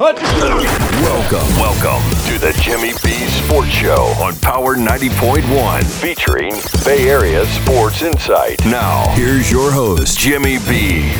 Welcome, 0.00 1.48
welcome 1.56 2.08
to 2.28 2.38
the 2.38 2.56
Jimmy 2.62 2.92
B 3.02 3.10
Sports 3.26 3.70
Show 3.70 4.14
on 4.22 4.36
Power 4.36 4.76
90.1, 4.76 5.84
featuring 6.00 6.52
Bay 6.84 7.08
Area 7.08 7.44
Sports 7.46 8.02
Insight. 8.02 8.64
Now, 8.66 9.08
here's 9.16 9.50
your 9.50 9.72
host, 9.72 10.16
Jimmy 10.16 10.58
B. 10.68 11.12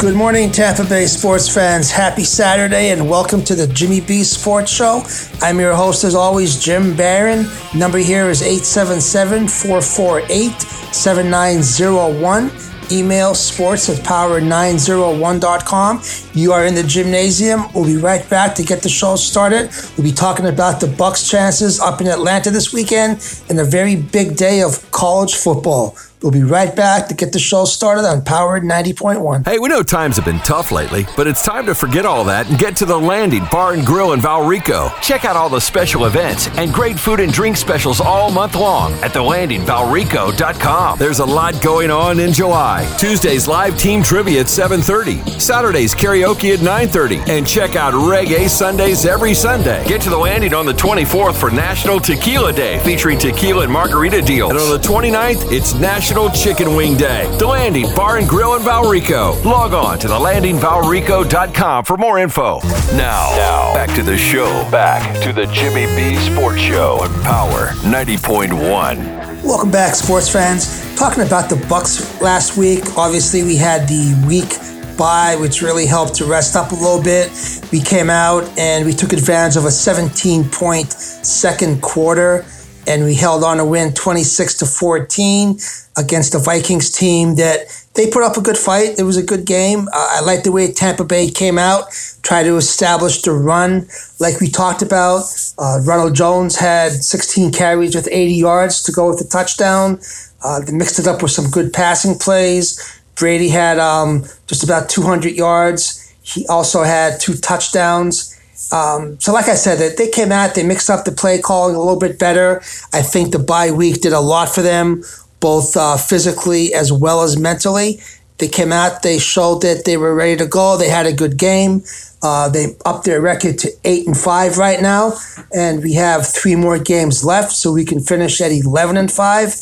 Good 0.00 0.16
morning, 0.16 0.50
Tampa 0.50 0.82
Bay 0.82 1.06
sports 1.06 1.48
fans. 1.48 1.92
Happy 1.92 2.24
Saturday 2.24 2.90
and 2.90 3.08
welcome 3.08 3.44
to 3.44 3.54
the 3.54 3.68
Jimmy 3.68 4.00
B 4.00 4.24
Sports 4.24 4.72
Show. 4.72 5.04
I'm 5.40 5.60
your 5.60 5.76
host, 5.76 6.02
as 6.02 6.16
always, 6.16 6.58
Jim 6.58 6.96
Barron. 6.96 7.46
Number 7.72 7.98
here 7.98 8.30
is 8.30 8.42
877 8.42 9.46
448 9.46 10.60
7901 10.92 12.67
email 12.90 13.34
sports 13.34 13.88
at 13.88 14.04
power901.com. 14.04 16.02
You 16.34 16.52
are 16.52 16.66
in 16.66 16.74
the 16.74 16.82
Jimnasium. 16.82 17.72
We'll 17.74 17.84
be 17.84 17.96
right 17.96 18.28
back 18.28 18.54
to 18.56 18.62
get 18.62 18.82
the 18.82 18.88
show 18.88 19.16
started. 19.16 19.70
We'll 19.96 20.04
be 20.04 20.12
talking 20.12 20.46
about 20.46 20.80
the 20.80 20.86
Bucks 20.86 21.28
chances 21.28 21.80
up 21.80 22.00
in 22.00 22.06
Atlanta 22.06 22.50
this 22.50 22.72
weekend 22.72 23.20
and 23.48 23.58
a 23.60 23.64
very 23.64 23.96
big 23.96 24.36
day 24.36 24.62
of 24.62 24.90
college 24.90 25.34
football. 25.34 25.96
We'll 26.22 26.32
be 26.32 26.42
right 26.42 26.74
back 26.74 27.06
to 27.08 27.14
get 27.14 27.32
the 27.32 27.38
show 27.38 27.64
started 27.64 28.04
on 28.04 28.22
Power 28.24 28.60
90.1. 28.60 29.46
Hey, 29.46 29.60
we 29.60 29.68
know 29.68 29.84
times 29.84 30.16
have 30.16 30.24
been 30.24 30.40
tough 30.40 30.72
lately, 30.72 31.06
but 31.16 31.28
it's 31.28 31.44
time 31.44 31.64
to 31.66 31.76
forget 31.76 32.04
all 32.04 32.24
that 32.24 32.48
and 32.50 32.58
get 32.58 32.74
to 32.76 32.84
the 32.84 32.98
Landing 32.98 33.44
Bar 33.52 33.74
and 33.74 33.86
Grill 33.86 34.12
in 34.14 34.20
Valrico. 34.20 34.92
Check 35.00 35.24
out 35.24 35.36
all 35.36 35.48
the 35.48 35.60
special 35.60 36.06
events 36.06 36.48
and 36.58 36.72
great 36.72 36.98
food 36.98 37.20
and 37.20 37.32
drink 37.32 37.56
specials 37.56 38.00
all 38.00 38.32
month 38.32 38.56
long 38.56 38.94
at 38.94 39.12
thelandingvalrico.com. 39.12 40.98
There's 40.98 41.20
a 41.20 41.24
lot 41.24 41.62
going 41.62 41.90
on 41.92 42.18
in 42.18 42.32
July. 42.32 42.92
Tuesdays 42.98 43.46
live 43.46 43.78
team 43.78 44.02
trivia 44.02 44.40
at 44.40 44.46
7:30. 44.48 45.40
Saturdays 45.40 45.94
karaoke 45.94 46.52
at 46.52 46.60
9:30 46.60 47.22
and 47.28 47.46
check 47.46 47.76
out 47.76 47.94
Reggae 47.94 48.50
Sundays 48.50 49.06
every 49.06 49.34
Sunday. 49.34 49.84
Get 49.86 50.00
to 50.02 50.10
the 50.10 50.18
Landing 50.18 50.52
on 50.52 50.66
the 50.66 50.74
24th 50.74 51.36
for 51.36 51.50
National 51.50 52.00
Tequila 52.00 52.52
Day 52.52 52.80
featuring 52.80 53.20
tequila 53.20 53.62
and 53.62 53.72
margarita 53.72 54.20
deals. 54.20 54.50
And 54.50 54.58
on 54.58 54.70
the 54.70 54.78
29th, 54.78 55.52
it's 55.52 55.74
National 55.74 56.07
National 56.08 56.30
Chicken 56.30 56.74
Wing 56.74 56.96
Day. 56.96 57.28
The 57.36 57.46
Landing 57.46 57.94
Bar 57.94 58.16
and 58.16 58.26
Grill 58.26 58.54
in 58.54 58.62
Valrico. 58.62 59.44
Log 59.44 59.74
on 59.74 59.98
to 59.98 60.08
thelandingvalrico.com 60.08 61.84
for 61.84 61.98
more 61.98 62.18
info. 62.18 62.60
Now, 62.96 63.28
now, 63.36 63.74
back 63.74 63.94
to 63.94 64.02
the 64.02 64.16
show. 64.16 64.46
Back 64.70 65.22
to 65.22 65.34
the 65.34 65.44
Jimmy 65.48 65.84
B 65.94 66.16
Sports 66.16 66.62
Show 66.62 67.00
on 67.02 67.12
Power 67.24 67.72
90.1. 67.84 69.44
Welcome 69.44 69.70
back, 69.70 69.94
sports 69.94 70.32
fans. 70.32 70.82
Talking 70.96 71.24
about 71.24 71.50
the 71.50 71.62
Bucks 71.68 72.22
last 72.22 72.56
week. 72.56 72.96
Obviously, 72.96 73.42
we 73.42 73.56
had 73.56 73.86
the 73.86 74.24
week 74.26 74.56
bye, 74.96 75.36
which 75.38 75.60
really 75.60 75.84
helped 75.84 76.14
to 76.14 76.24
rest 76.24 76.56
up 76.56 76.72
a 76.72 76.74
little 76.74 77.02
bit. 77.02 77.30
We 77.70 77.82
came 77.82 78.08
out 78.08 78.48
and 78.58 78.86
we 78.86 78.94
took 78.94 79.12
advantage 79.12 79.58
of 79.58 79.66
a 79.66 79.70
17 79.70 80.48
point 80.48 80.90
second 80.90 81.82
quarter 81.82 82.46
and 82.88 83.04
we 83.04 83.14
held 83.14 83.44
on 83.44 83.58
to 83.58 83.64
win 83.64 83.92
26 83.92 84.54
to 84.58 84.66
14 84.66 85.58
against 85.98 86.32
the 86.32 86.38
Vikings 86.38 86.90
team 86.90 87.34
that 87.34 87.66
they 87.94 88.10
put 88.10 88.22
up 88.22 88.36
a 88.36 88.40
good 88.40 88.56
fight. 88.56 88.98
It 88.98 89.02
was 89.02 89.18
a 89.18 89.22
good 89.22 89.44
game. 89.44 89.88
Uh, 89.88 90.08
I 90.12 90.20
like 90.22 90.42
the 90.42 90.52
way 90.52 90.72
Tampa 90.72 91.04
Bay 91.04 91.30
came 91.30 91.58
out, 91.58 91.88
tried 92.22 92.44
to 92.44 92.56
establish 92.56 93.20
the 93.22 93.32
run 93.32 93.86
like 94.18 94.40
we 94.40 94.48
talked 94.48 94.80
about. 94.80 95.24
Uh, 95.58 95.80
Ronald 95.84 96.14
Jones 96.14 96.56
had 96.56 96.92
16 96.92 97.52
carries 97.52 97.94
with 97.94 98.08
80 98.10 98.32
yards 98.32 98.82
to 98.84 98.92
go 98.92 99.08
with 99.10 99.18
the 99.18 99.28
touchdown. 99.28 100.00
Uh, 100.42 100.60
they 100.60 100.72
mixed 100.72 100.98
it 100.98 101.06
up 101.06 101.22
with 101.22 101.32
some 101.32 101.50
good 101.50 101.72
passing 101.72 102.16
plays. 102.16 103.00
Brady 103.16 103.48
had 103.48 103.78
um, 103.78 104.22
just 104.46 104.64
about 104.64 104.88
200 104.88 105.34
yards. 105.34 106.14
He 106.22 106.46
also 106.46 106.84
had 106.84 107.20
two 107.20 107.34
touchdowns. 107.34 108.37
Um, 108.72 109.18
so, 109.20 109.32
like 109.32 109.48
I 109.48 109.54
said, 109.54 109.96
they 109.96 110.08
came 110.08 110.32
out, 110.32 110.54
they 110.54 110.62
mixed 110.62 110.90
up 110.90 111.04
the 111.04 111.12
play 111.12 111.40
calling 111.40 111.74
a 111.74 111.78
little 111.78 111.98
bit 111.98 112.18
better. 112.18 112.58
I 112.92 113.02
think 113.02 113.32
the 113.32 113.38
bye 113.38 113.70
week 113.70 114.00
did 114.00 114.12
a 114.12 114.20
lot 114.20 114.48
for 114.48 114.62
them, 114.62 115.02
both 115.40 115.76
uh, 115.76 115.96
physically 115.96 116.74
as 116.74 116.92
well 116.92 117.22
as 117.22 117.38
mentally. 117.38 118.00
They 118.38 118.48
came 118.48 118.70
out, 118.70 119.02
they 119.02 119.18
showed 119.18 119.62
that 119.62 119.84
they 119.84 119.96
were 119.96 120.14
ready 120.14 120.36
to 120.36 120.46
go. 120.46 120.76
They 120.76 120.88
had 120.88 121.06
a 121.06 121.12
good 121.12 121.36
game. 121.36 121.82
Uh, 122.22 122.48
they 122.48 122.76
upped 122.84 123.04
their 123.04 123.20
record 123.20 123.58
to 123.58 123.70
eight 123.84 124.06
and 124.06 124.16
five 124.16 124.58
right 124.58 124.80
now, 124.80 125.12
and 125.54 125.82
we 125.82 125.94
have 125.94 126.26
three 126.26 126.56
more 126.56 126.78
games 126.78 127.24
left, 127.24 127.52
so 127.52 127.72
we 127.72 127.84
can 127.84 128.00
finish 128.00 128.40
at 128.40 128.52
eleven 128.52 128.96
and 128.96 129.10
five. 129.10 129.54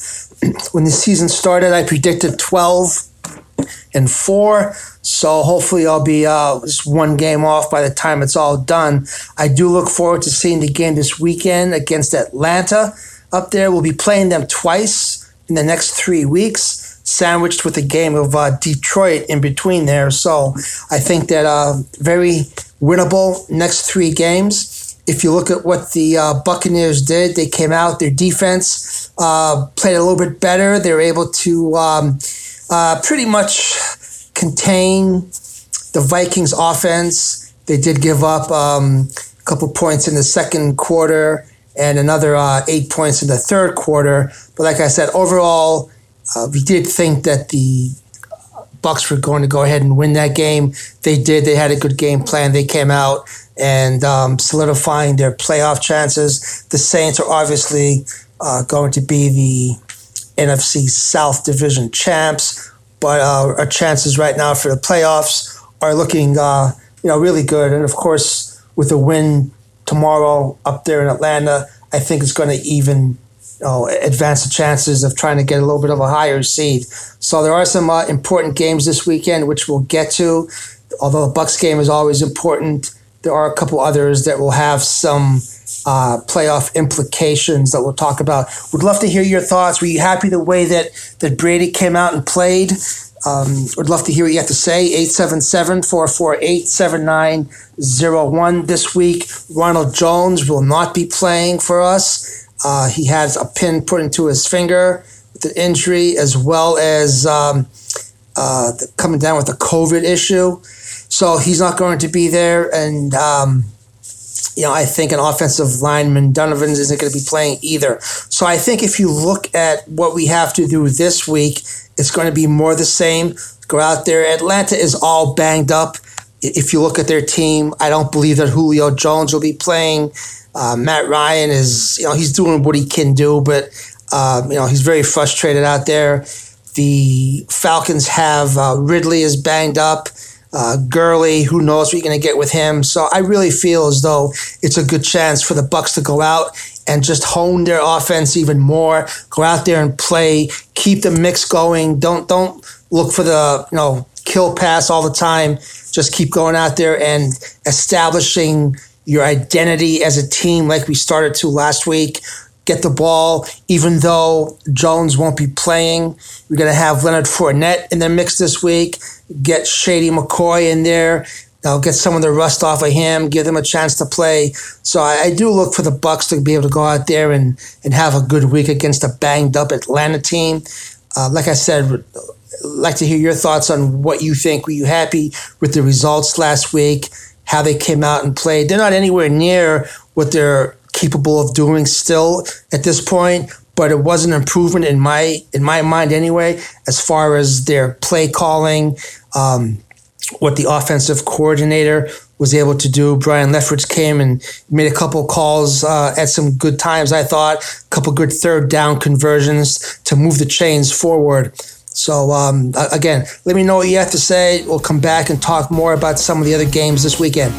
when 0.72 0.84
the 0.84 0.90
season 0.90 1.28
started, 1.28 1.72
I 1.72 1.84
predicted 1.84 2.38
twelve 2.38 3.06
and 3.96 4.10
four. 4.10 4.74
So 5.02 5.42
hopefully 5.42 5.86
I'll 5.86 6.04
be 6.04 6.26
uh, 6.26 6.60
just 6.60 6.86
one 6.86 7.16
game 7.16 7.44
off 7.44 7.70
by 7.70 7.82
the 7.86 7.94
time 7.94 8.22
it's 8.22 8.36
all 8.36 8.58
done. 8.58 9.06
I 9.38 9.48
do 9.48 9.68
look 9.68 9.88
forward 9.88 10.22
to 10.22 10.30
seeing 10.30 10.60
the 10.60 10.68
game 10.68 10.94
this 10.94 11.18
weekend 11.18 11.74
against 11.74 12.14
Atlanta 12.14 12.92
up 13.32 13.50
there. 13.50 13.72
We'll 13.72 13.82
be 13.82 13.92
playing 13.92 14.28
them 14.28 14.46
twice 14.46 15.22
in 15.48 15.54
the 15.54 15.62
next 15.62 15.92
three 15.92 16.24
weeks, 16.24 17.00
sandwiched 17.04 17.64
with 17.64 17.76
a 17.76 17.82
game 17.82 18.14
of 18.14 18.34
uh, 18.34 18.58
Detroit 18.58 19.24
in 19.28 19.40
between 19.40 19.86
there. 19.86 20.10
So 20.10 20.54
I 20.90 20.98
think 20.98 21.28
that 21.28 21.46
uh, 21.46 21.74
very 21.98 22.46
winnable 22.80 23.48
next 23.50 23.90
three 23.90 24.12
games. 24.12 24.82
If 25.06 25.22
you 25.22 25.32
look 25.32 25.50
at 25.50 25.64
what 25.64 25.92
the 25.92 26.18
uh, 26.18 26.34
Buccaneers 26.44 27.00
did, 27.00 27.36
they 27.36 27.46
came 27.46 27.70
out, 27.70 28.00
their 28.00 28.10
defense 28.10 29.12
uh, 29.18 29.66
played 29.76 29.94
a 29.94 30.02
little 30.02 30.18
bit 30.18 30.40
better. 30.40 30.80
They 30.80 30.92
were 30.92 31.00
able 31.00 31.30
to 31.30 31.76
um, 31.76 32.18
uh, 32.70 33.00
pretty 33.02 33.24
much 33.24 34.32
contain 34.34 35.20
the 35.92 36.04
Vikings 36.06 36.52
offense. 36.52 37.52
They 37.66 37.78
did 37.78 38.00
give 38.00 38.22
up 38.22 38.50
um, 38.50 39.08
a 39.38 39.42
couple 39.44 39.68
points 39.68 40.08
in 40.08 40.14
the 40.14 40.22
second 40.22 40.76
quarter 40.76 41.46
and 41.78 41.98
another 41.98 42.36
uh, 42.36 42.62
eight 42.68 42.90
points 42.90 43.22
in 43.22 43.28
the 43.28 43.36
third 43.36 43.74
quarter. 43.74 44.32
But 44.56 44.64
like 44.64 44.80
I 44.80 44.88
said, 44.88 45.10
overall, 45.14 45.90
uh, 46.34 46.48
we 46.52 46.60
did 46.60 46.86
think 46.86 47.24
that 47.24 47.50
the 47.50 47.90
Bucks 48.82 49.10
were 49.10 49.16
going 49.16 49.42
to 49.42 49.48
go 49.48 49.62
ahead 49.64 49.82
and 49.82 49.96
win 49.96 50.12
that 50.12 50.36
game. 50.36 50.72
They 51.02 51.20
did. 51.20 51.44
They 51.44 51.56
had 51.56 51.70
a 51.70 51.76
good 51.76 51.98
game 51.98 52.22
plan. 52.22 52.52
They 52.52 52.64
came 52.64 52.90
out 52.90 53.28
and 53.58 54.04
um, 54.04 54.38
solidifying 54.38 55.16
their 55.16 55.32
playoff 55.32 55.80
chances. 55.80 56.64
The 56.70 56.78
Saints 56.78 57.18
are 57.18 57.28
obviously 57.28 58.06
uh, 58.40 58.62
going 58.64 58.92
to 58.92 59.00
be 59.00 59.28
the 59.28 59.85
NFC 60.36 60.88
South 60.88 61.44
Division 61.44 61.90
champs 61.90 62.72
but 63.00 63.20
uh, 63.20 63.54
our 63.58 63.66
chances 63.66 64.18
right 64.18 64.36
now 64.36 64.54
for 64.54 64.68
the 64.68 64.80
playoffs 64.80 65.62
are 65.80 65.94
looking, 65.94 66.38
uh, 66.38 66.72
you 67.02 67.08
know, 67.08 67.18
really 67.18 67.42
good. 67.42 67.72
And 67.72 67.84
of 67.84 67.94
course, 67.94 68.60
with 68.74 68.90
a 68.90 68.98
win 68.98 69.52
tomorrow 69.84 70.58
up 70.64 70.84
there 70.84 71.02
in 71.02 71.08
Atlanta, 71.08 71.66
I 71.92 71.98
think 71.98 72.22
it's 72.22 72.32
going 72.32 72.48
to 72.48 72.64
even 72.66 73.18
you 73.60 73.64
know, 73.64 73.88
advance 74.02 74.44
the 74.44 74.50
chances 74.50 75.04
of 75.04 75.16
trying 75.16 75.36
to 75.38 75.44
get 75.44 75.62
a 75.62 75.64
little 75.64 75.80
bit 75.80 75.90
of 75.90 76.00
a 76.00 76.08
higher 76.08 76.42
seed. 76.42 76.86
So 77.20 77.42
there 77.42 77.52
are 77.52 77.64
some 77.64 77.90
uh, 77.90 78.06
important 78.06 78.56
games 78.56 78.86
this 78.86 79.06
weekend, 79.06 79.46
which 79.46 79.68
we'll 79.68 79.80
get 79.80 80.10
to. 80.12 80.48
Although 81.00 81.26
the 81.26 81.32
Bucks 81.32 81.60
game 81.60 81.78
is 81.78 81.88
always 81.88 82.22
important, 82.22 82.94
there 83.26 83.34
are 83.34 83.50
a 83.50 83.54
couple 83.54 83.80
others 83.80 84.24
that 84.24 84.38
will 84.38 84.52
have 84.52 84.80
some 84.82 85.40
uh, 85.84 86.18
playoff 86.28 86.72
implications 86.76 87.72
that 87.72 87.82
we'll 87.82 87.92
talk 87.92 88.20
about. 88.20 88.46
Would 88.72 88.84
love 88.84 89.00
to 89.00 89.08
hear 89.08 89.22
your 89.22 89.40
thoughts. 89.40 89.80
Were 89.80 89.88
you 89.88 89.98
happy 89.98 90.28
the 90.28 90.38
way 90.38 90.64
that 90.66 90.90
that 91.18 91.36
Brady 91.36 91.72
came 91.72 91.96
out 91.96 92.14
and 92.14 92.24
played? 92.24 92.70
Um, 93.26 93.66
would 93.76 93.88
love 93.88 94.04
to 94.04 94.12
hear 94.12 94.26
what 94.26 94.32
you 94.32 94.38
have 94.38 94.46
to 94.46 94.54
say. 94.54 94.86
877 94.86 95.82
448 95.82 96.68
7901. 96.68 98.66
This 98.66 98.94
week, 98.94 99.24
Ronald 99.56 99.92
Jones 99.92 100.48
will 100.48 100.62
not 100.62 100.94
be 100.94 101.06
playing 101.06 101.58
for 101.58 101.82
us. 101.82 102.46
Uh, 102.64 102.88
he 102.88 103.06
has 103.06 103.36
a 103.36 103.44
pin 103.44 103.82
put 103.82 104.00
into 104.00 104.26
his 104.26 104.46
finger 104.46 105.04
with 105.32 105.46
an 105.46 105.52
injury, 105.56 106.16
as 106.16 106.36
well 106.36 106.78
as 106.78 107.26
um, 107.26 107.66
uh, 108.36 108.70
coming 108.96 109.18
down 109.18 109.36
with 109.36 109.48
a 109.48 109.56
COVID 109.58 110.04
issue. 110.04 110.60
So 111.18 111.38
he's 111.38 111.60
not 111.60 111.78
going 111.78 112.00
to 112.00 112.08
be 112.08 112.28
there. 112.28 112.68
And 112.74 113.14
um, 113.14 113.64
you 114.54 114.64
know, 114.64 114.72
I 114.74 114.84
think 114.84 115.12
an 115.12 115.18
offensive 115.18 115.80
lineman, 115.80 116.34
Donovan, 116.34 116.68
isn't 116.68 117.00
going 117.00 117.10
to 117.10 117.18
be 117.18 117.24
playing 117.26 117.56
either. 117.62 117.96
So 118.02 118.44
I 118.44 118.58
think 118.58 118.82
if 118.82 119.00
you 119.00 119.10
look 119.10 119.54
at 119.54 119.88
what 119.88 120.14
we 120.14 120.26
have 120.26 120.52
to 120.52 120.66
do 120.66 120.86
this 120.90 121.26
week, 121.26 121.60
it's 121.96 122.10
going 122.10 122.26
to 122.26 122.34
be 122.34 122.46
more 122.46 122.74
the 122.74 122.84
same. 122.84 123.34
Go 123.66 123.80
out 123.80 124.04
there. 124.04 124.26
Atlanta 124.26 124.76
is 124.76 124.94
all 124.94 125.34
banged 125.34 125.72
up. 125.72 125.96
If 126.42 126.74
you 126.74 126.82
look 126.82 126.98
at 126.98 127.08
their 127.08 127.22
team, 127.22 127.72
I 127.80 127.88
don't 127.88 128.12
believe 128.12 128.36
that 128.36 128.50
Julio 128.50 128.94
Jones 128.94 129.32
will 129.32 129.40
be 129.40 129.54
playing. 129.54 130.12
Uh, 130.54 130.76
Matt 130.76 131.08
Ryan 131.08 131.48
is, 131.48 131.96
you 131.98 132.04
know, 132.04 132.12
he's 132.12 132.32
doing 132.34 132.62
what 132.62 132.76
he 132.76 132.84
can 132.84 133.14
do, 133.14 133.40
but, 133.40 133.70
uh, 134.12 134.42
you 134.50 134.56
know, 134.56 134.66
he's 134.66 134.82
very 134.82 135.02
frustrated 135.02 135.64
out 135.64 135.86
there. 135.86 136.26
The 136.74 137.46
Falcons 137.48 138.06
have 138.06 138.58
uh, 138.58 138.76
Ridley 138.78 139.22
is 139.22 139.34
banged 139.34 139.78
up. 139.78 140.10
Uh, 140.58 140.78
Gurley, 140.88 141.42
who 141.42 141.60
knows 141.60 141.88
what 141.88 141.92
you're 141.92 142.02
going 142.02 142.18
to 142.18 142.26
get 142.26 142.38
with 142.38 142.50
him. 142.50 142.82
So 142.82 143.08
I 143.12 143.18
really 143.18 143.50
feel 143.50 143.88
as 143.88 144.00
though 144.00 144.32
it's 144.62 144.78
a 144.78 144.84
good 144.84 145.04
chance 145.04 145.42
for 145.42 145.52
the 145.52 145.62
Bucks 145.62 145.94
to 145.96 146.00
go 146.00 146.22
out 146.22 146.56
and 146.88 147.04
just 147.04 147.24
hone 147.24 147.64
their 147.64 147.80
offense 147.82 148.38
even 148.38 148.58
more. 148.58 149.06
Go 149.28 149.42
out 149.42 149.66
there 149.66 149.82
and 149.82 149.98
play, 149.98 150.48
keep 150.72 151.02
the 151.02 151.10
mix 151.10 151.44
going. 151.44 152.00
Don't 152.00 152.26
don't 152.26 152.64
look 152.90 153.12
for 153.12 153.22
the 153.22 153.68
you 153.70 153.76
know 153.76 154.06
kill 154.24 154.54
pass 154.54 154.88
all 154.88 155.06
the 155.06 155.14
time. 155.14 155.56
just 155.92 156.14
keep 156.14 156.30
going 156.30 156.56
out 156.56 156.78
there 156.78 156.98
and 157.02 157.34
establishing 157.66 158.76
your 159.04 159.24
identity 159.24 160.02
as 160.02 160.16
a 160.16 160.26
team 160.26 160.68
like 160.68 160.88
we 160.88 160.94
started 160.94 161.34
to 161.34 161.48
last 161.48 161.86
week. 161.86 162.20
Get 162.66 162.82
the 162.82 162.90
ball, 162.90 163.46
even 163.68 164.00
though 164.00 164.58
Jones 164.72 165.16
won't 165.16 165.36
be 165.36 165.46
playing. 165.46 166.18
We're 166.50 166.56
going 166.56 166.70
to 166.70 166.76
have 166.76 167.04
Leonard 167.04 167.24
Fournette 167.24 167.90
in 167.92 168.00
the 168.00 168.08
mix 168.08 168.38
this 168.38 168.62
week. 168.62 168.98
Get 169.42 169.66
Shady 169.66 170.10
McCoy 170.10 170.70
in 170.70 170.82
there. 170.82 171.26
I'll 171.64 171.80
get 171.80 171.94
some 171.94 172.14
of 172.14 172.22
the 172.22 172.30
rust 172.30 172.62
off 172.62 172.82
of 172.82 172.92
him, 172.92 173.28
give 173.28 173.44
them 173.44 173.56
a 173.56 173.62
chance 173.62 173.96
to 173.96 174.06
play. 174.06 174.52
So 174.82 175.00
I, 175.00 175.22
I, 175.24 175.34
do 175.34 175.50
look 175.50 175.74
for 175.74 175.82
the 175.82 175.90
Bucks 175.90 176.28
to 176.28 176.40
be 176.40 176.54
able 176.54 176.64
to 176.64 176.68
go 176.68 176.84
out 176.84 177.06
there 177.08 177.32
and, 177.32 177.58
and 177.82 177.92
have 177.92 178.14
a 178.14 178.20
good 178.20 178.44
week 178.44 178.68
against 178.68 179.02
a 179.02 179.08
banged 179.08 179.56
up 179.56 179.72
Atlanta 179.72 180.20
team. 180.20 180.62
Uh, 181.16 181.28
like 181.32 181.48
I 181.48 181.54
said, 181.54 182.04
like 182.64 182.96
to 182.96 183.06
hear 183.06 183.18
your 183.18 183.34
thoughts 183.34 183.70
on 183.70 184.02
what 184.02 184.22
you 184.22 184.34
think. 184.34 184.66
Were 184.66 184.72
you 184.72 184.84
happy 184.84 185.32
with 185.60 185.74
the 185.74 185.82
results 185.82 186.38
last 186.38 186.72
week? 186.72 187.08
How 187.44 187.62
they 187.62 187.76
came 187.76 188.04
out 188.04 188.24
and 188.24 188.36
played? 188.36 188.68
They're 188.68 188.78
not 188.78 188.92
anywhere 188.92 189.28
near 189.28 189.88
what 190.14 190.32
they're 190.32 190.76
capable 190.96 191.40
of 191.40 191.54
doing 191.54 191.86
still 191.86 192.44
at 192.72 192.82
this 192.82 193.00
point, 193.00 193.50
but 193.76 193.90
it 193.92 194.00
was 194.00 194.24
an 194.24 194.32
improvement 194.32 194.84
in 194.84 194.98
my 194.98 195.38
in 195.52 195.62
my 195.62 195.82
mind 195.82 196.12
anyway, 196.12 196.60
as 196.88 197.00
far 197.00 197.36
as 197.36 197.66
their 197.66 197.94
play 198.00 198.28
calling. 198.28 198.96
Um, 199.34 199.78
what 200.40 200.56
the 200.56 200.66
offensive 200.68 201.24
coordinator 201.24 202.08
was 202.38 202.54
able 202.54 202.76
to 202.76 202.90
do. 202.90 203.16
Byron 203.16 203.50
Leftwich 203.50 203.88
came 203.88 204.20
and 204.20 204.42
made 204.70 204.90
a 204.90 204.94
couple 204.94 205.24
calls 205.26 205.84
uh, 205.84 206.14
at 206.18 206.28
some 206.28 206.56
good 206.56 206.78
times, 206.78 207.12
I 207.12 207.22
thought, 207.22 207.58
a 207.58 207.88
couple 207.90 208.12
good 208.12 208.32
third 208.32 208.68
down 208.68 209.00
conversions 209.00 210.00
to 210.04 210.16
move 210.16 210.38
the 210.38 210.46
chains 210.46 210.92
forward. 210.92 211.56
So, 211.86 212.30
um, 212.32 212.72
again, 212.92 213.24
let 213.46 213.56
me 213.56 213.62
know 213.62 213.76
what 213.76 213.88
you 213.88 213.96
have 213.96 214.10
to 214.10 214.18
say. 214.18 214.66
We'll 214.66 214.80
come 214.80 215.00
back 215.00 215.30
and 215.30 215.40
talk 215.40 215.70
more 215.70 215.94
about 215.94 216.18
some 216.18 216.40
of 216.40 216.44
the 216.44 216.54
other 216.54 216.68
games 216.68 217.02
this 217.02 217.18
weekend. 217.18 217.54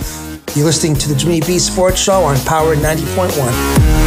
You're 0.56 0.66
listening 0.66 0.96
to 0.96 1.10
the 1.10 1.16
Jimmy 1.16 1.40
B 1.42 1.60
Sports 1.60 2.00
Show 2.00 2.24
on 2.24 2.36
Power 2.46 2.76
90.1. 2.76 4.07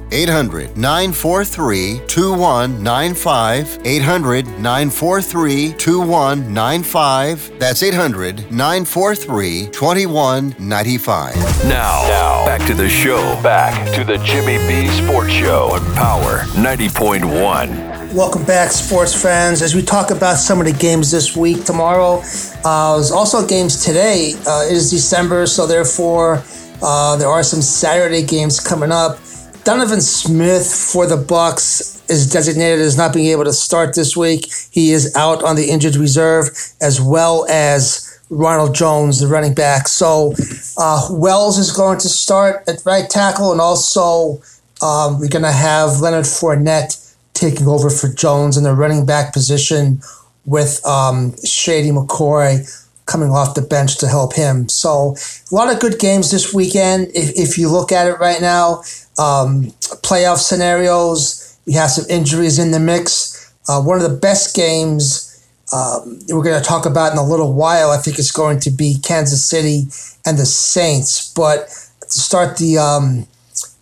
800 0.13 0.75
943 0.77 2.01
2195. 2.07 3.79
800 3.85 4.45
943 4.59 5.73
2195. 5.73 7.59
That's 7.59 7.83
800 7.83 8.51
943 8.51 9.67
2195. 9.67 11.35
Now, 11.65 12.01
now, 12.07 12.45
back 12.45 12.65
to 12.67 12.73
the 12.73 12.89
show. 12.89 13.21
Back 13.41 13.93
to 13.95 14.03
the 14.03 14.17
Jimmy 14.19 14.57
B 14.67 14.87
Sports 14.89 15.31
Show 15.31 15.69
on 15.71 15.81
Power 15.95 16.39
90.1. 16.55 17.91
Welcome 18.13 18.43
back, 18.43 18.71
sports 18.71 19.19
fans. 19.19 19.61
As 19.61 19.73
we 19.73 19.81
talk 19.81 20.11
about 20.11 20.35
some 20.35 20.59
of 20.59 20.65
the 20.65 20.73
games 20.73 21.11
this 21.11 21.37
week, 21.37 21.63
tomorrow, 21.63 22.21
uh, 22.65 22.95
there's 22.95 23.11
also 23.11 23.47
games 23.47 23.85
today. 23.85 24.33
Uh, 24.45 24.65
it 24.67 24.73
is 24.73 24.91
December, 24.91 25.45
so 25.47 25.65
therefore, 25.65 26.43
uh, 26.81 27.15
there 27.15 27.29
are 27.29 27.41
some 27.41 27.61
Saturday 27.61 28.21
games 28.21 28.59
coming 28.59 28.91
up. 28.91 29.17
Donovan 29.63 30.01
Smith 30.01 30.65
for 30.91 31.05
the 31.05 31.17
Bucks 31.17 32.01
is 32.09 32.27
designated 32.31 32.79
as 32.79 32.97
not 32.97 33.13
being 33.13 33.27
able 33.27 33.43
to 33.43 33.53
start 33.53 33.93
this 33.93 34.17
week. 34.17 34.51
He 34.71 34.91
is 34.91 35.15
out 35.15 35.43
on 35.43 35.55
the 35.55 35.69
injured 35.69 35.95
reserve, 35.95 36.49
as 36.81 36.99
well 36.99 37.45
as 37.47 38.19
Ronald 38.31 38.73
Jones, 38.73 39.19
the 39.19 39.27
running 39.27 39.53
back. 39.53 39.87
So 39.87 40.33
uh, 40.79 41.09
Wells 41.11 41.59
is 41.59 41.71
going 41.71 41.99
to 41.99 42.09
start 42.09 42.63
at 42.67 42.83
right 42.85 43.07
tackle, 43.07 43.51
and 43.51 43.61
also 43.61 44.41
um, 44.81 45.19
we're 45.19 45.29
going 45.29 45.43
to 45.43 45.51
have 45.51 45.99
Leonard 45.99 46.25
Fournette 46.25 47.15
taking 47.33 47.67
over 47.67 47.91
for 47.91 48.11
Jones 48.11 48.57
in 48.57 48.63
the 48.63 48.73
running 48.73 49.05
back 49.05 49.31
position 49.31 50.01
with 50.45 50.83
um, 50.87 51.35
Shady 51.45 51.91
McCoy 51.91 52.67
coming 53.05 53.29
off 53.29 53.55
the 53.55 53.61
bench 53.61 53.97
to 53.99 54.07
help 54.07 54.33
him. 54.33 54.69
So 54.69 55.15
a 55.51 55.55
lot 55.55 55.71
of 55.71 55.79
good 55.79 55.99
games 55.99 56.31
this 56.31 56.53
weekend. 56.53 57.09
If, 57.13 57.31
if 57.35 57.57
you 57.57 57.69
look 57.69 57.91
at 57.91 58.07
it 58.07 58.19
right 58.19 58.41
now, 58.41 58.83
um, 59.17 59.71
playoff 60.03 60.37
scenarios. 60.37 61.57
We 61.65 61.73
have 61.73 61.91
some 61.91 62.05
injuries 62.09 62.59
in 62.59 62.71
the 62.71 62.79
mix. 62.79 63.53
Uh, 63.67 63.81
one 63.81 64.01
of 64.01 64.03
the 64.09 64.17
best 64.17 64.55
games 64.55 65.31
um, 65.73 66.19
we're 66.27 66.43
going 66.43 66.61
to 66.61 66.67
talk 66.67 66.85
about 66.85 67.13
in 67.13 67.17
a 67.17 67.23
little 67.23 67.53
while, 67.53 67.91
I 67.91 67.97
think 67.97 68.19
it's 68.19 68.31
going 68.31 68.59
to 68.61 68.71
be 68.71 68.97
Kansas 69.03 69.45
City 69.45 69.83
and 70.25 70.37
the 70.37 70.45
Saints. 70.45 71.33
But 71.33 71.67
to 72.01 72.19
start 72.19 72.57
the 72.57 72.77
um, 72.77 73.27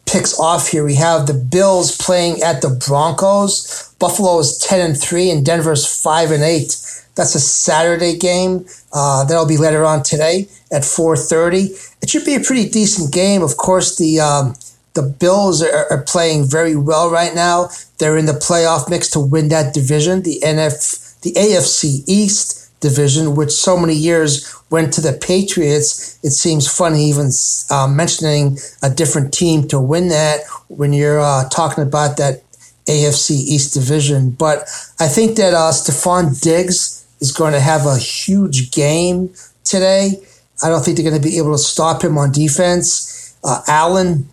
picks 0.05 0.39
off 0.39 0.67
here, 0.67 0.85
we 0.85 0.95
have 0.95 1.25
the 1.25 1.33
Bills 1.33 1.97
playing 1.97 2.43
at 2.43 2.61
the 2.61 2.69
Broncos. 2.69 3.93
Buffalo 3.97 4.37
is 4.39 4.57
10 4.59 4.91
and 4.91 4.99
3 4.99 5.31
and 5.31 5.45
Denver's 5.45 6.01
5 6.01 6.31
and 6.31 6.43
8. 6.43 6.65
That's 7.15 7.35
a 7.35 7.39
Saturday 7.39 8.17
game. 8.17 8.65
Uh, 8.93 9.25
that'll 9.25 9.47
be 9.47 9.57
later 9.57 9.83
on 9.83 10.03
today 10.03 10.47
at 10.71 10.83
4:30. 10.83 11.71
It 12.01 12.09
should 12.09 12.23
be 12.23 12.35
a 12.35 12.39
pretty 12.39 12.69
decent 12.69 13.11
game. 13.11 13.41
Of 13.41 13.57
course, 13.57 13.97
the 13.97 14.21
um, 14.21 14.55
the 14.93 15.03
Bills 15.03 15.61
are, 15.61 15.91
are, 15.91 16.03
playing 16.03 16.49
very 16.49 16.75
well 16.75 17.09
right 17.09 17.33
now. 17.35 17.69
They're 17.99 18.17
in 18.17 18.25
the 18.25 18.33
playoff 18.33 18.89
mix 18.89 19.09
to 19.11 19.19
win 19.19 19.49
that 19.49 19.73
division, 19.73 20.23
the 20.23 20.41
NF, 20.43 21.21
the 21.21 21.31
AFC 21.33 22.03
East 22.07 22.71
division, 22.79 23.35
which 23.35 23.51
so 23.51 23.77
many 23.77 23.93
years 23.93 24.55
went 24.69 24.93
to 24.93 25.01
the 25.01 25.13
Patriots. 25.13 26.19
It 26.23 26.31
seems 26.31 26.67
funny 26.67 27.03
even 27.05 27.29
uh, 27.69 27.87
mentioning 27.87 28.57
a 28.81 28.89
different 28.89 29.33
team 29.33 29.67
to 29.67 29.79
win 29.79 30.09
that 30.09 30.41
when 30.67 30.93
you're 30.93 31.19
uh, 31.19 31.47
talking 31.49 31.83
about 31.83 32.17
that 32.17 32.43
AFC 32.87 33.31
East 33.31 33.73
division. 33.73 34.31
But 34.31 34.61
I 34.99 35.07
think 35.07 35.37
that 35.37 35.53
uh, 35.53 35.71
Stefon 35.71 36.41
Diggs 36.41 37.05
is 37.19 37.31
going 37.31 37.53
to 37.53 37.59
have 37.59 37.85
a 37.85 37.97
huge 37.97 38.71
game 38.71 39.33
today. 39.63 40.13
I 40.63 40.69
don't 40.69 40.83
think 40.83 40.97
they're 40.97 41.09
going 41.09 41.21
to 41.21 41.27
be 41.27 41.37
able 41.37 41.51
to 41.51 41.57
stop 41.57 42.03
him 42.03 42.17
on 42.17 42.31
defense. 42.31 43.37
Uh, 43.43 43.61
Allen 43.67 44.27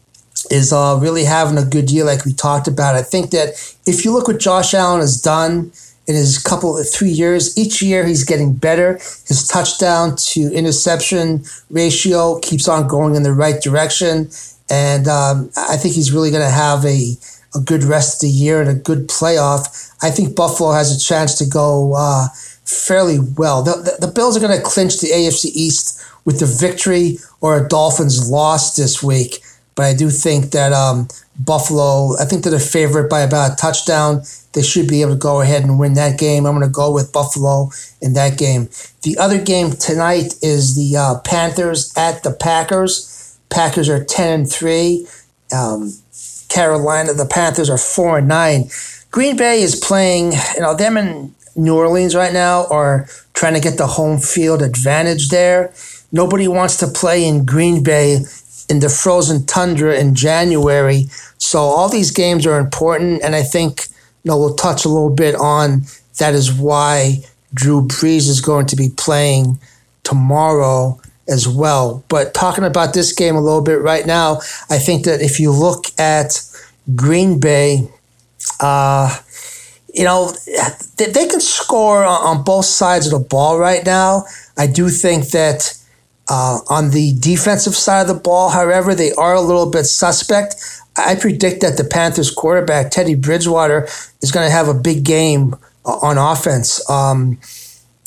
is 0.50 0.72
uh, 0.72 0.98
really 1.00 1.24
having 1.24 1.58
a 1.58 1.64
good 1.64 1.90
year, 1.90 2.04
like 2.04 2.24
we 2.24 2.32
talked 2.32 2.68
about. 2.68 2.94
I 2.94 3.02
think 3.02 3.30
that 3.30 3.50
if 3.86 4.04
you 4.04 4.12
look 4.12 4.28
what 4.28 4.40
Josh 4.40 4.74
Allen 4.74 5.00
has 5.00 5.20
done 5.20 5.72
in 6.06 6.14
his 6.14 6.38
couple 6.38 6.78
of 6.78 6.88
three 6.88 7.10
years, 7.10 7.56
each 7.58 7.82
year 7.82 8.06
he's 8.06 8.24
getting 8.24 8.54
better. 8.54 8.94
His 9.26 9.46
touchdown 9.48 10.16
to 10.16 10.52
interception 10.52 11.44
ratio 11.70 12.38
keeps 12.40 12.68
on 12.68 12.86
going 12.86 13.14
in 13.16 13.22
the 13.22 13.32
right 13.32 13.60
direction. 13.60 14.30
And 14.70 15.08
um, 15.08 15.50
I 15.56 15.76
think 15.76 15.94
he's 15.94 16.12
really 16.12 16.30
going 16.30 16.44
to 16.44 16.50
have 16.50 16.84
a, 16.84 17.14
a 17.54 17.60
good 17.60 17.84
rest 17.84 18.22
of 18.22 18.28
the 18.28 18.34
year 18.34 18.60
and 18.60 18.70
a 18.70 18.74
good 18.74 19.08
playoff. 19.08 19.92
I 20.02 20.10
think 20.10 20.36
Buffalo 20.36 20.72
has 20.72 20.94
a 20.94 21.04
chance 21.04 21.36
to 21.38 21.46
go 21.46 21.94
uh, 21.96 22.28
fairly 22.64 23.18
well. 23.36 23.62
The, 23.62 23.72
the, 23.72 24.06
the 24.06 24.12
Bills 24.12 24.36
are 24.36 24.40
going 24.40 24.56
to 24.56 24.64
clinch 24.64 25.00
the 25.00 25.08
AFC 25.08 25.46
East 25.54 26.02
with 26.24 26.40
the 26.40 26.46
victory 26.46 27.18
or 27.40 27.56
a 27.56 27.68
Dolphins 27.68 28.28
loss 28.28 28.76
this 28.76 29.02
week. 29.02 29.40
But 29.76 29.84
I 29.84 29.94
do 29.94 30.10
think 30.10 30.50
that 30.52 30.72
um, 30.72 31.06
Buffalo, 31.38 32.16
I 32.18 32.24
think 32.24 32.42
they're 32.42 32.50
the 32.50 32.58
favorite 32.58 33.10
by 33.10 33.20
about 33.20 33.52
a 33.52 33.56
touchdown. 33.56 34.22
They 34.54 34.62
should 34.62 34.88
be 34.88 35.02
able 35.02 35.12
to 35.12 35.18
go 35.18 35.42
ahead 35.42 35.62
and 35.62 35.78
win 35.78 35.94
that 35.94 36.18
game. 36.18 36.46
I'm 36.46 36.56
going 36.56 36.66
to 36.66 36.72
go 36.72 36.92
with 36.92 37.12
Buffalo 37.12 37.70
in 38.00 38.14
that 38.14 38.38
game. 38.38 38.70
The 39.02 39.18
other 39.18 39.40
game 39.40 39.72
tonight 39.72 40.34
is 40.42 40.74
the 40.74 40.96
uh, 40.96 41.20
Panthers 41.20 41.92
at 41.96 42.22
the 42.22 42.32
Packers. 42.32 43.38
Packers 43.50 43.88
are 43.88 44.02
10 44.02 44.40
and 44.40 44.50
3. 44.50 45.06
Um, 45.54 45.92
Carolina, 46.48 47.12
the 47.12 47.26
Panthers 47.26 47.68
are 47.68 47.78
4 47.78 48.18
and 48.18 48.28
9. 48.28 48.64
Green 49.10 49.36
Bay 49.36 49.62
is 49.62 49.76
playing, 49.76 50.32
you 50.54 50.60
know, 50.60 50.74
them 50.74 50.96
in 50.96 51.34
New 51.54 51.76
Orleans 51.76 52.14
right 52.14 52.32
now 52.32 52.66
are 52.66 53.06
trying 53.34 53.54
to 53.54 53.60
get 53.60 53.78
the 53.78 53.86
home 53.86 54.18
field 54.18 54.62
advantage 54.62 55.28
there. 55.28 55.72
Nobody 56.12 56.48
wants 56.48 56.76
to 56.78 56.86
play 56.86 57.26
in 57.26 57.44
Green 57.44 57.82
Bay 57.82 58.20
in 58.68 58.80
the 58.80 58.88
frozen 58.88 59.46
tundra 59.46 59.98
in 59.98 60.14
January. 60.14 61.06
So 61.38 61.60
all 61.60 61.88
these 61.88 62.10
games 62.10 62.46
are 62.46 62.58
important, 62.58 63.22
and 63.22 63.34
I 63.34 63.42
think 63.42 63.86
you 64.22 64.30
know 64.30 64.38
we'll 64.38 64.54
touch 64.54 64.84
a 64.84 64.88
little 64.88 65.14
bit 65.14 65.34
on 65.34 65.82
that 66.18 66.34
is 66.34 66.52
why 66.52 67.24
Drew 67.54 67.82
Brees 67.82 68.28
is 68.28 68.40
going 68.40 68.66
to 68.66 68.76
be 68.76 68.88
playing 68.96 69.58
tomorrow 70.02 71.00
as 71.28 71.48
well. 71.48 72.04
But 72.08 72.34
talking 72.34 72.64
about 72.64 72.94
this 72.94 73.12
game 73.12 73.36
a 73.36 73.40
little 73.40 73.62
bit 73.62 73.80
right 73.80 74.06
now, 74.06 74.36
I 74.70 74.78
think 74.78 75.04
that 75.04 75.20
if 75.20 75.40
you 75.40 75.50
look 75.50 75.86
at 75.98 76.40
Green 76.94 77.40
Bay, 77.40 77.88
uh, 78.60 79.18
you 79.92 80.04
know, 80.04 80.32
they, 80.96 81.06
they 81.06 81.26
can 81.26 81.40
score 81.40 82.04
on, 82.04 82.36
on, 82.38 82.44
both 82.44 82.66
sides 82.66 83.06
of 83.06 83.12
the 83.12 83.28
ball 83.28 83.58
right 83.58 83.84
now. 83.84 84.24
I 84.56 84.66
do 84.66 84.88
think 84.88 85.30
that 85.30 85.76
uh, 86.28 86.58
on 86.68 86.90
the 86.90 87.14
defensive 87.18 87.74
side 87.74 88.02
of 88.02 88.08
the 88.08 88.14
ball, 88.14 88.50
however, 88.50 88.94
they 88.94 89.12
are 89.12 89.34
a 89.34 89.40
little 89.40 89.70
bit 89.70 89.84
suspect. 89.84 90.56
I 90.96 91.14
predict 91.14 91.60
that 91.60 91.76
the 91.76 91.84
Panthers 91.84 92.30
quarterback, 92.30 92.90
Teddy 92.90 93.14
Bridgewater, 93.14 93.84
is 94.22 94.32
going 94.32 94.46
to 94.46 94.50
have 94.50 94.68
a 94.68 94.74
big 94.74 95.04
game 95.04 95.54
uh, 95.84 95.98
on 96.02 96.18
offense. 96.18 96.88
Um, 96.90 97.38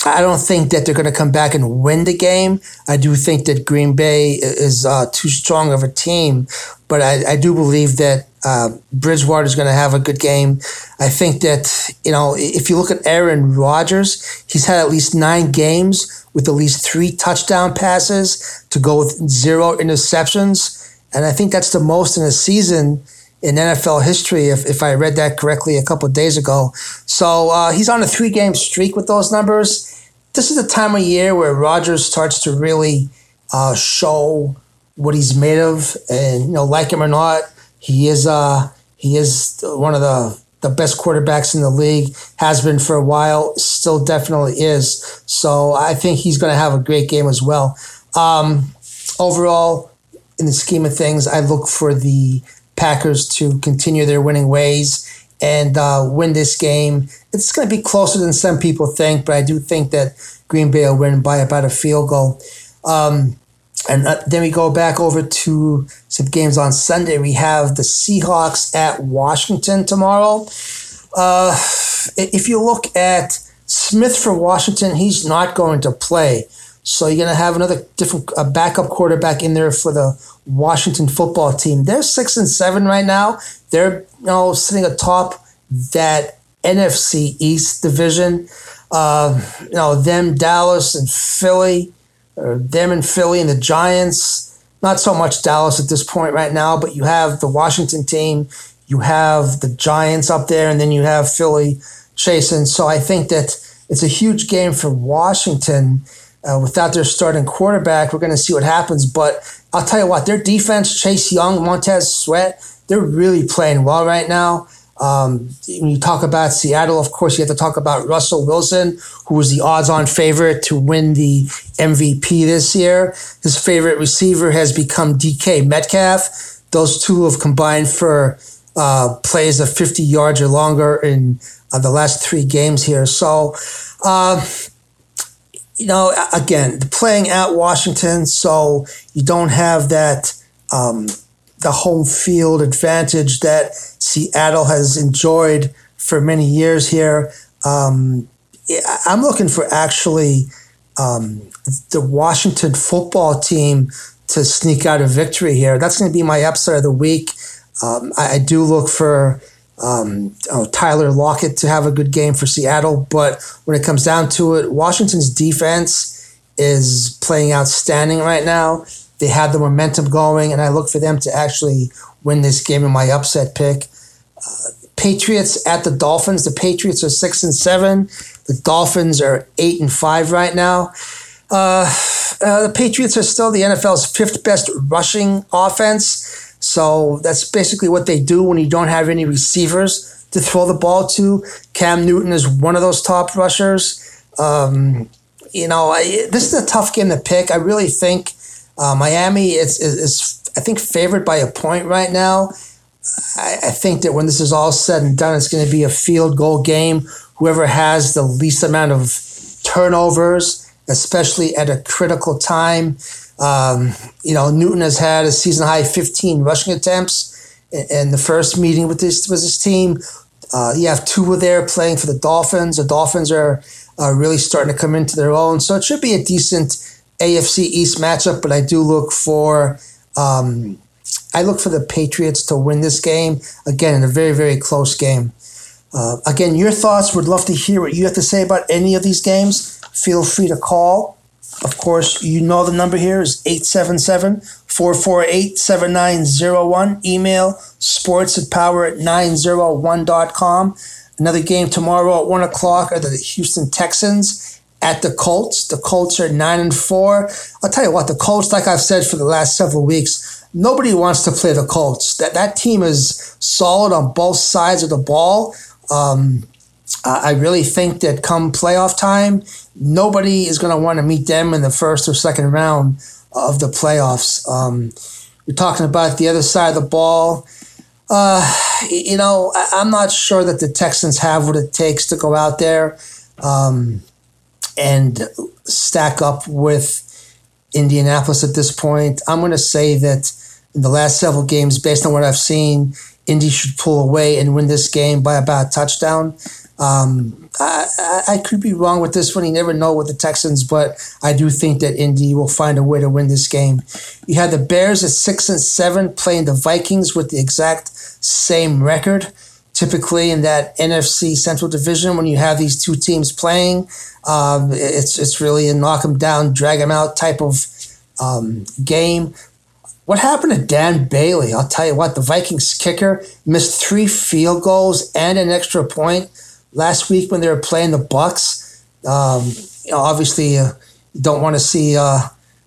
I 0.05 0.21
don't 0.21 0.39
think 0.39 0.71
that 0.71 0.85
they're 0.85 0.95
going 0.95 1.05
to 1.05 1.11
come 1.11 1.31
back 1.31 1.53
and 1.53 1.81
win 1.81 2.05
the 2.05 2.15
game. 2.15 2.61
I 2.87 2.95
do 2.95 3.15
think 3.15 3.45
that 3.45 3.65
Green 3.65 3.95
Bay 3.95 4.31
is 4.41 4.85
uh, 4.85 5.07
too 5.11 5.27
strong 5.27 5.73
of 5.73 5.83
a 5.83 5.91
team, 5.91 6.47
but 6.87 7.01
I, 7.01 7.33
I 7.33 7.35
do 7.35 7.53
believe 7.53 7.97
that 7.97 8.27
uh, 8.45 8.69
Bridgewater 8.93 9.45
is 9.45 9.55
going 9.55 9.67
to 9.67 9.73
have 9.73 9.93
a 9.93 9.99
good 9.99 10.19
game. 10.19 10.59
I 10.99 11.09
think 11.09 11.41
that, 11.41 11.93
you 12.05 12.13
know, 12.13 12.35
if 12.37 12.69
you 12.69 12.77
look 12.77 12.91
at 12.91 13.05
Aaron 13.05 13.53
Rodgers, 13.53 14.43
he's 14.47 14.65
had 14.65 14.79
at 14.79 14.89
least 14.89 15.13
nine 15.13 15.51
games 15.51 16.25
with 16.33 16.47
at 16.47 16.53
least 16.53 16.85
three 16.85 17.11
touchdown 17.11 17.73
passes 17.73 18.65
to 18.69 18.79
go 18.79 18.99
with 18.99 19.29
zero 19.29 19.75
interceptions. 19.77 20.99
And 21.13 21.25
I 21.25 21.31
think 21.31 21.51
that's 21.51 21.71
the 21.71 21.79
most 21.79 22.17
in 22.17 22.23
a 22.23 22.31
season 22.31 23.03
in 23.41 23.55
NFL 23.55 24.03
history, 24.03 24.49
if, 24.49 24.65
if 24.65 24.83
I 24.83 24.93
read 24.93 25.15
that 25.15 25.37
correctly 25.37 25.77
a 25.77 25.83
couple 25.83 26.07
days 26.09 26.37
ago. 26.37 26.71
So 27.05 27.49
uh, 27.51 27.71
he's 27.71 27.89
on 27.89 28.03
a 28.03 28.07
three 28.07 28.29
game 28.29 28.53
streak 28.53 28.95
with 28.95 29.07
those 29.07 29.31
numbers. 29.31 29.95
This 30.33 30.51
is 30.51 30.61
the 30.61 30.67
time 30.67 30.95
of 30.95 31.01
year 31.01 31.33
where 31.33 31.53
Rodgers 31.53 32.05
starts 32.05 32.43
to 32.43 32.51
really 32.51 33.09
uh, 33.53 33.75
show 33.75 34.55
what 34.95 35.15
he's 35.15 35.35
made 35.35 35.59
of. 35.59 35.95
And, 36.09 36.45
you 36.45 36.51
know, 36.51 36.65
like 36.65 36.91
him 36.91 37.01
or 37.01 37.07
not, 37.07 37.43
he 37.79 38.09
is 38.09 38.27
uh, 38.27 38.69
he 38.97 39.15
is 39.15 39.63
one 39.63 39.95
of 39.95 40.01
the 40.01 40.39
the 40.61 40.69
best 40.69 40.99
quarterbacks 40.99 41.55
in 41.55 41.61
the 41.61 41.69
league, 41.69 42.15
has 42.37 42.63
been 42.63 42.79
for 42.79 42.95
a 42.95 43.03
while, 43.03 43.55
still 43.55 44.03
definitely 44.03 44.53
is. 44.53 45.23
So 45.25 45.73
I 45.73 45.93
think 45.93 46.19
he's 46.19 46.37
going 46.37 46.51
to 46.51 46.57
have 46.57 46.73
a 46.73 46.79
great 46.79 47.09
game 47.09 47.27
as 47.27 47.41
well. 47.41 47.77
Um, 48.15 48.73
overall, 49.19 49.91
in 50.37 50.45
the 50.45 50.51
scheme 50.51 50.85
of 50.85 50.95
things, 50.95 51.27
I 51.27 51.39
look 51.41 51.67
for 51.67 51.93
the 51.93 52.41
Packers 52.75 53.27
to 53.35 53.59
continue 53.59 54.05
their 54.05 54.21
winning 54.21 54.47
ways 54.47 55.05
and 55.41 55.77
uh, 55.77 56.07
win 56.09 56.33
this 56.33 56.57
game. 56.57 57.07
It's 57.33 57.51
going 57.51 57.69
to 57.69 57.75
be 57.75 57.81
closer 57.81 58.19
than 58.19 58.33
some 58.33 58.57
people 58.57 58.87
think, 58.87 59.25
but 59.25 59.35
I 59.35 59.41
do 59.41 59.59
think 59.59 59.91
that 59.91 60.13
Green 60.47 60.71
Bay 60.71 60.85
will 60.85 60.97
win 60.97 61.21
by 61.21 61.37
about 61.37 61.65
a 61.65 61.69
field 61.69 62.09
goal. 62.09 62.41
Um, 62.83 63.38
and 63.87 64.07
uh, 64.07 64.21
then 64.27 64.41
we 64.41 64.49
go 64.49 64.71
back 64.71 64.99
over 64.99 65.21
to 65.21 65.87
some 66.09 66.25
games 66.25 66.57
on 66.57 66.73
Sunday. 66.73 67.17
We 67.17 67.33
have 67.33 67.75
the 67.75 67.83
Seahawks 67.83 68.75
at 68.75 69.01
Washington 69.03 69.85
tomorrow. 69.85 70.47
Uh, 71.15 71.57
if 72.17 72.49
you 72.49 72.61
look 72.63 72.95
at 72.95 73.39
Smith 73.65 74.17
for 74.17 74.33
Washington, 74.33 74.95
he's 74.95 75.25
not 75.25 75.55
going 75.55 75.81
to 75.81 75.91
play. 75.91 76.45
So 76.83 77.07
you're 77.07 77.17
going 77.17 77.29
to 77.29 77.35
have 77.35 77.55
another 77.55 77.85
different 77.97 78.31
a 78.37 78.43
backup 78.43 78.89
quarterback 78.89 79.43
in 79.43 79.53
there 79.53 79.71
for 79.71 79.93
the 79.93 80.19
Washington 80.45 81.07
football 81.07 81.53
team. 81.53 81.83
They're 81.83 82.01
six 82.01 82.35
and 82.35 82.47
seven 82.47 82.85
right 82.85 83.05
now. 83.05 83.39
They're 83.69 84.05
you 84.19 84.25
know 84.25 84.53
sitting 84.53 84.85
atop 84.85 85.45
that 85.93 86.39
NFC 86.63 87.35
East 87.39 87.83
division. 87.83 88.47
Uh, 88.91 89.39
you 89.61 89.75
know 89.75 90.01
them, 90.01 90.33
Dallas 90.35 90.95
and 90.95 91.09
Philly, 91.09 91.93
or 92.35 92.57
them 92.57 92.91
and 92.91 93.05
Philly 93.05 93.41
and 93.41 93.49
the 93.49 93.59
Giants. 93.59 94.63
Not 94.81 94.99
so 94.99 95.13
much 95.13 95.43
Dallas 95.43 95.79
at 95.79 95.89
this 95.89 96.03
point 96.03 96.33
right 96.33 96.53
now, 96.53 96.79
but 96.79 96.95
you 96.95 97.03
have 97.03 97.39
the 97.41 97.49
Washington 97.49 98.05
team, 98.05 98.47
you 98.87 98.99
have 98.99 99.59
the 99.59 99.69
Giants 99.69 100.29
up 100.29 100.47
there, 100.47 100.69
and 100.69 100.79
then 100.79 100.91
you 100.91 101.01
have 101.01 101.31
Philly 101.31 101.79
chasing. 102.15 102.65
So 102.65 102.87
I 102.87 102.97
think 102.99 103.29
that 103.29 103.57
it's 103.89 104.03
a 104.03 104.07
huge 104.07 104.47
game 104.47 104.71
for 104.71 104.89
Washington 104.89 106.03
uh, 106.43 106.59
without 106.61 106.93
their 106.93 107.03
starting 107.03 107.45
quarterback. 107.45 108.13
We're 108.13 108.19
going 108.19 108.31
to 108.31 108.37
see 108.37 108.53
what 108.53 108.63
happens. 108.63 109.05
But 109.05 109.43
I'll 109.73 109.85
tell 109.85 109.99
you 109.99 110.07
what, 110.07 110.25
their 110.25 110.41
defense, 110.41 110.99
Chase 110.99 111.31
Young, 111.31 111.63
Montez 111.63 112.13
Sweat, 112.13 112.63
they're 112.87 113.01
really 113.01 113.45
playing 113.45 113.83
well 113.83 114.05
right 114.05 114.27
now. 114.27 114.67
Um, 114.99 115.49
when 115.79 115.91
you 115.91 115.99
talk 115.99 116.23
about 116.23 116.51
Seattle, 116.51 116.99
of 116.99 117.11
course, 117.11 117.37
you 117.37 117.45
have 117.45 117.55
to 117.55 117.57
talk 117.57 117.77
about 117.77 118.07
Russell 118.07 118.45
Wilson, 118.45 118.97
who 119.27 119.35
was 119.35 119.55
the 119.55 119.63
odds 119.63 119.89
on 119.89 120.05
favorite 120.05 120.61
to 120.63 120.79
win 120.79 121.13
the 121.13 121.43
MVP 121.77 122.45
this 122.45 122.75
year. 122.75 123.15
His 123.41 123.57
favorite 123.57 123.97
receiver 123.97 124.51
has 124.51 124.73
become 124.73 125.17
DK 125.17 125.65
Metcalf. 125.65 126.61
Those 126.71 127.03
two 127.03 127.23
have 127.25 127.39
combined 127.39 127.87
for 127.87 128.37
uh, 128.75 129.15
plays 129.23 129.59
of 129.59 129.71
50 129.71 130.03
yards 130.03 130.41
or 130.41 130.47
longer 130.47 130.97
in 130.97 131.39
uh, 131.71 131.79
the 131.79 131.89
last 131.89 132.27
three 132.27 132.45
games 132.45 132.83
here. 132.83 133.05
So, 133.05 133.55
uh, 134.03 134.45
you 135.75 135.85
know, 135.85 136.13
again, 136.33 136.79
playing 136.91 137.29
at 137.29 137.55
Washington, 137.55 138.25
so 138.25 138.85
you 139.13 139.23
don't 139.23 139.49
have 139.49 139.89
that 139.89 140.33
um, 140.71 141.07
the 141.61 141.71
home 141.71 142.05
field 142.05 142.61
advantage 142.61 143.41
that 143.41 143.75
Seattle 143.75 144.65
has 144.65 144.97
enjoyed 144.97 145.73
for 145.97 146.21
many 146.21 146.45
years 146.45 146.89
here. 146.89 147.31
Um, 147.65 148.27
I'm 149.05 149.21
looking 149.21 149.49
for 149.49 149.65
actually 149.73 150.45
um, 150.97 151.41
the 151.91 152.01
Washington 152.01 152.73
football 152.73 153.39
team 153.39 153.89
to 154.27 154.45
sneak 154.45 154.85
out 154.85 155.01
a 155.01 155.07
victory 155.07 155.55
here. 155.55 155.79
That's 155.79 155.97
going 155.97 156.11
to 156.11 156.13
be 156.13 156.23
my 156.23 156.41
upset 156.41 156.77
of 156.77 156.83
the 156.83 156.91
week. 156.91 157.31
Um, 157.81 158.11
I, 158.17 158.35
I, 158.35 158.39
do 158.39 158.63
look 158.63 158.89
for 158.89 159.41
um, 159.81 160.35
oh, 160.51 160.65
Tyler 160.65 161.11
Lockett 161.11 161.57
to 161.57 161.67
have 161.67 161.85
a 161.85 161.91
good 161.91 162.11
game 162.11 162.33
for 162.33 162.45
Seattle. 162.45 163.07
But 163.09 163.41
when 163.65 163.79
it 163.79 163.85
comes 163.85 164.03
down 164.03 164.29
to 164.29 164.55
it, 164.55 164.71
Washington's 164.71 165.29
defense 165.29 166.37
is 166.57 167.17
playing 167.21 167.53
outstanding 167.53 168.19
right 168.19 168.45
now. 168.45 168.85
They 169.19 169.27
have 169.27 169.53
the 169.53 169.59
momentum 169.59 170.09
going, 170.09 170.51
and 170.51 170.61
I 170.61 170.69
look 170.69 170.89
for 170.89 170.99
them 170.99 171.19
to 171.19 171.35
actually 171.35 171.91
win 172.23 172.41
this 172.41 172.63
game 172.63 172.83
in 172.83 172.91
my 172.91 173.09
upset 173.09 173.55
pick. 173.55 173.85
Uh, 174.37 174.71
Patriots 174.95 175.65
at 175.65 175.83
the 175.83 175.91
Dolphins. 175.91 176.43
The 176.43 176.51
Patriots 176.51 177.03
are 177.03 177.09
six 177.09 177.43
and 177.43 177.53
seven. 177.53 178.09
The 178.47 178.59
Dolphins 178.63 179.21
are 179.21 179.47
eight 179.57 179.79
and 179.79 179.91
five 179.91 180.31
right 180.31 180.53
now. 180.53 180.91
Uh, 181.49 181.91
uh, 182.41 182.67
the 182.67 182.73
Patriots 182.75 183.17
are 183.17 183.23
still 183.23 183.51
the 183.51 183.61
NFL's 183.61 184.05
fifth 184.05 184.43
best 184.43 184.69
rushing 184.89 185.45
offense. 185.51 186.55
So 186.59 187.19
that's 187.23 187.49
basically 187.49 187.89
what 187.89 188.05
they 188.05 188.19
do 188.19 188.43
when 188.43 188.57
you 188.57 188.69
don't 188.69 188.89
have 188.89 189.09
any 189.09 189.25
receivers 189.25 190.27
to 190.31 190.39
throw 190.39 190.67
the 190.67 190.73
ball 190.73 191.07
to. 191.07 191.43
Cam 191.73 192.05
Newton 192.05 192.33
is 192.33 192.47
one 192.47 192.75
of 192.75 192.81
those 192.81 193.01
top 193.01 193.35
rushers. 193.35 194.23
Um, 194.37 195.09
you 195.53 195.67
know, 195.67 195.89
I, 195.89 196.27
this 196.31 196.53
is 196.53 196.61
a 196.61 196.65
tough 196.65 196.93
game 196.93 197.09
to 197.09 197.17
pick. 197.17 197.51
I 197.51 197.55
really 197.55 197.87
think 197.87 198.33
uh, 198.79 198.95
Miami 198.95 199.51
is, 199.51 199.79
is, 199.79 199.95
is, 199.95 200.51
I 200.57 200.61
think, 200.61 200.79
favored 200.79 201.25
by 201.25 201.35
a 201.35 201.51
point 201.51 201.85
right 201.85 202.11
now. 202.11 202.49
I, 203.35 203.57
I 203.63 203.71
think 203.71 204.01
that 204.03 204.13
when 204.13 204.25
this 204.25 204.39
is 204.39 204.53
all 204.53 204.71
said 204.71 205.03
and 205.03 205.17
done, 205.17 205.35
it's 205.35 205.49
going 205.49 205.65
to 205.65 205.71
be 205.71 205.83
a 205.83 205.89
field 205.89 206.37
goal 206.37 206.63
game. 206.63 207.01
Whoever 207.35 207.67
has 207.67 208.13
the 208.13 208.23
least 208.23 208.63
amount 208.63 208.93
of 208.93 209.13
turnovers, 209.63 210.71
especially 210.87 211.55
at 211.55 211.69
a 211.69 211.83
critical 211.85 212.39
time, 212.39 212.97
um, 213.39 213.93
you 214.23 214.33
know, 214.33 214.49
Newton 214.49 214.81
has 214.81 214.97
had 214.97 215.25
a 215.25 215.31
season 215.31 215.67
high 215.67 215.83
15 215.83 216.41
rushing 216.41 216.73
attempts 216.73 217.35
in 217.71 218.11
the 218.11 218.17
first 218.17 218.57
meeting 218.57 218.87
with 218.87 218.99
this 218.99 219.29
with 219.29 219.41
his 219.41 219.57
team. 219.57 219.97
Uh, 220.51 220.73
you 220.75 220.87
have 220.87 221.05
Tua 221.05 221.37
there 221.37 221.65
playing 221.67 221.97
for 221.97 222.07
the 222.07 222.17
Dolphins. 222.17 222.77
The 222.77 222.83
Dolphins 222.83 223.31
are 223.31 223.61
uh, 223.99 224.13
really 224.13 224.37
starting 224.37 224.73
to 224.73 224.79
come 224.79 224.95
into 224.95 225.15
their 225.15 225.31
own, 225.31 225.59
so 225.59 225.75
it 225.75 225.83
should 225.83 226.01
be 226.01 226.13
a 226.13 226.23
decent 226.23 226.98
AFC 227.19 227.59
East 227.59 227.99
matchup. 227.99 228.41
But 228.41 228.51
I 228.51 228.61
do 228.61 228.81
look 228.81 229.11
for 229.11 229.79
um, 230.17 230.79
I 231.33 231.43
look 231.43 231.59
for 231.59 231.69
the 231.69 231.81
Patriots 231.81 232.43
to 232.47 232.55
win 232.55 232.81
this 232.81 232.99
game 232.99 233.39
again 233.65 233.95
in 233.95 234.03
a 234.03 234.07
very 234.07 234.33
very 234.33 234.57
close 234.57 234.95
game. 234.95 235.33
Uh, 235.93 236.17
again, 236.25 236.55
your 236.55 236.71
thoughts. 236.71 237.15
Would 237.15 237.27
love 237.27 237.45
to 237.45 237.53
hear 237.53 237.81
what 237.81 237.93
you 237.93 238.05
have 238.05 238.13
to 238.15 238.21
say 238.21 238.43
about 238.43 238.63
any 238.69 238.95
of 238.95 239.03
these 239.03 239.21
games. 239.21 239.79
Feel 239.93 240.23
free 240.23 240.47
to 240.47 240.55
call 240.55 241.19
of 241.63 241.77
course, 241.77 242.23
you 242.23 242.41
know 242.41 242.63
the 242.65 242.71
number 242.71 242.97
here 242.97 243.21
is 243.21 243.41
877 243.45 244.41
448 244.67 245.57
7901. 245.57 247.01
Email 247.05 247.53
sports 247.79 248.37
at 248.37 248.49
power 248.49 248.85
at 248.85 248.97
901.com. 248.97 250.75
Another 251.17 251.43
game 251.43 251.69
tomorrow 251.69 252.21
at 252.21 252.27
1 252.27 252.43
o'clock 252.43 252.91
are 252.91 252.99
the 252.99 253.17
Houston 253.17 253.69
Texans 253.69 254.58
at 254.81 255.01
the 255.01 255.11
Colts. 255.11 255.67
The 255.67 255.77
Colts 255.77 256.19
are 256.19 256.29
9 256.29 256.59
and 256.59 256.75
4. 256.75 257.29
I'll 257.63 257.69
tell 257.69 257.83
you 257.83 257.91
what, 257.91 258.07
the 258.07 258.15
Colts, 258.15 258.51
like 258.51 258.67
I've 258.67 258.79
said 258.79 259.05
for 259.05 259.17
the 259.17 259.25
last 259.25 259.57
several 259.57 259.85
weeks, 259.85 260.45
nobody 260.53 260.93
wants 260.93 261.23
to 261.25 261.31
play 261.31 261.53
the 261.53 261.65
Colts. 261.65 262.17
That 262.17 262.33
that 262.33 262.55
team 262.55 262.83
is 262.83 263.35
solid 263.39 263.93
on 263.93 264.13
both 264.13 264.37
sides 264.37 264.83
of 264.83 264.89
the 264.89 264.97
ball. 264.97 265.55
Um, 265.91 266.43
I 267.05 267.31
really 267.31 267.63
think 267.63 268.01
that 268.01 268.23
come 268.23 268.51
playoff 268.51 268.97
time, 268.97 269.43
nobody 269.75 270.43
is 270.47 270.57
going 270.57 270.75
to 270.75 270.81
want 270.81 270.97
to 270.97 271.03
meet 271.03 271.27
them 271.27 271.53
in 271.53 271.61
the 271.61 271.69
first 271.69 272.07
or 272.07 272.13
second 272.13 272.51
round 272.51 272.97
of 273.31 273.59
the 273.59 273.67
playoffs. 273.67 274.47
Um, 274.49 274.91
we're 275.45 275.53
talking 275.53 275.85
about 275.85 276.17
the 276.17 276.27
other 276.27 276.41
side 276.41 276.75
of 276.75 276.83
the 276.83 276.89
ball. 276.89 277.47
Uh, 278.09 278.43
you 278.89 279.17
know, 279.17 279.53
I'm 279.71 279.91
not 279.91 280.11
sure 280.11 280.43
that 280.43 280.59
the 280.59 280.67
Texans 280.67 281.19
have 281.19 281.45
what 281.45 281.55
it 281.55 281.73
takes 281.73 282.07
to 282.07 282.17
go 282.17 282.35
out 282.35 282.57
there 282.57 282.97
um, 283.43 284.01
and 284.79 285.19
stack 285.65 286.21
up 286.21 286.47
with 286.47 287.05
Indianapolis 287.73 288.43
at 288.43 288.55
this 288.55 288.71
point. 288.71 289.21
I'm 289.27 289.39
going 289.39 289.51
to 289.51 289.57
say 289.57 289.97
that 289.97 290.31
in 290.73 290.81
the 290.81 290.89
last 290.89 291.19
several 291.19 291.45
games, 291.45 291.79
based 291.79 292.05
on 292.05 292.13
what 292.13 292.23
I've 292.23 292.37
seen, 292.37 292.93
Indy 293.27 293.49
should 293.49 293.77
pull 293.77 294.01
away 294.01 294.39
and 294.39 294.55
win 294.55 294.67
this 294.67 294.89
game 294.89 295.21
by 295.21 295.35
about 295.35 295.67
a 295.67 295.69
touchdown. 295.69 296.35
Um, 296.79 297.49
I, 297.59 298.21
I, 298.27 298.37
could 298.37 298.61
be 298.61 298.71
wrong 298.71 299.01
with 299.01 299.13
this 299.13 299.35
one. 299.35 299.45
You 299.45 299.51
never 299.51 299.73
know 299.73 299.93
with 299.93 300.07
the 300.07 300.13
Texans, 300.13 300.63
but 300.63 300.97
I 301.21 301.33
do 301.33 301.49
think 301.49 301.81
that 301.81 301.97
Indy 301.97 302.33
will 302.33 302.47
find 302.47 302.77
a 302.77 302.83
way 302.83 303.01
to 303.01 303.09
win 303.09 303.27
this 303.27 303.49
game. 303.49 303.81
You 304.27 304.35
had 304.35 304.51
the 304.51 304.57
Bears 304.57 305.03
at 305.03 305.09
six 305.09 305.49
and 305.49 305.59
seven 305.59 306.13
playing 306.13 306.45
the 306.45 306.53
Vikings 306.53 307.13
with 307.13 307.31
the 307.31 307.39
exact 307.39 307.89
same 308.23 308.81
record. 308.81 309.33
Typically, 309.79 310.29
in 310.29 310.41
that 310.41 310.77
NFC 310.77 311.37
Central 311.37 311.71
Division, 311.71 312.17
when 312.17 312.27
you 312.27 312.35
have 312.35 312.57
these 312.57 312.83
two 312.83 312.95
teams 312.95 313.31
playing, 313.31 313.87
um, 314.27 314.71
it's 314.73 315.17
it's 315.17 315.39
really 315.39 315.69
a 315.69 315.73
knock 315.73 316.01
them 316.01 316.17
down, 316.17 316.51
drag 316.51 316.79
them 316.79 316.91
out 316.91 317.15
type 317.15 317.41
of 317.41 317.65
um, 318.19 318.65
game. 318.83 319.33
What 320.03 320.19
happened 320.19 320.51
to 320.51 320.65
Dan 320.65 321.07
Bailey? 321.07 321.53
I'll 321.53 321.65
tell 321.65 321.87
you 321.87 321.95
what, 321.95 322.15
the 322.15 322.21
Vikings 322.21 322.73
kicker 322.73 323.23
missed 323.45 323.81
three 323.81 324.07
field 324.07 324.63
goals 324.63 325.13
and 325.15 325.39
an 325.39 325.49
extra 325.49 325.85
point 325.85 326.29
last 326.73 327.09
week 327.09 327.31
when 327.31 327.39
they 327.39 327.47
were 327.47 327.61
playing 327.61 327.91
the 327.91 327.99
Bucks. 327.99 328.83
Um, 329.07 329.45
you 329.85 329.91
know, 329.91 329.99
obviously, 329.99 330.57
uh, 330.57 330.73
you 331.13 331.21
don't 331.21 331.41
want 331.41 331.55
to 331.55 331.59
see 331.61 331.95
uh, 331.95 332.19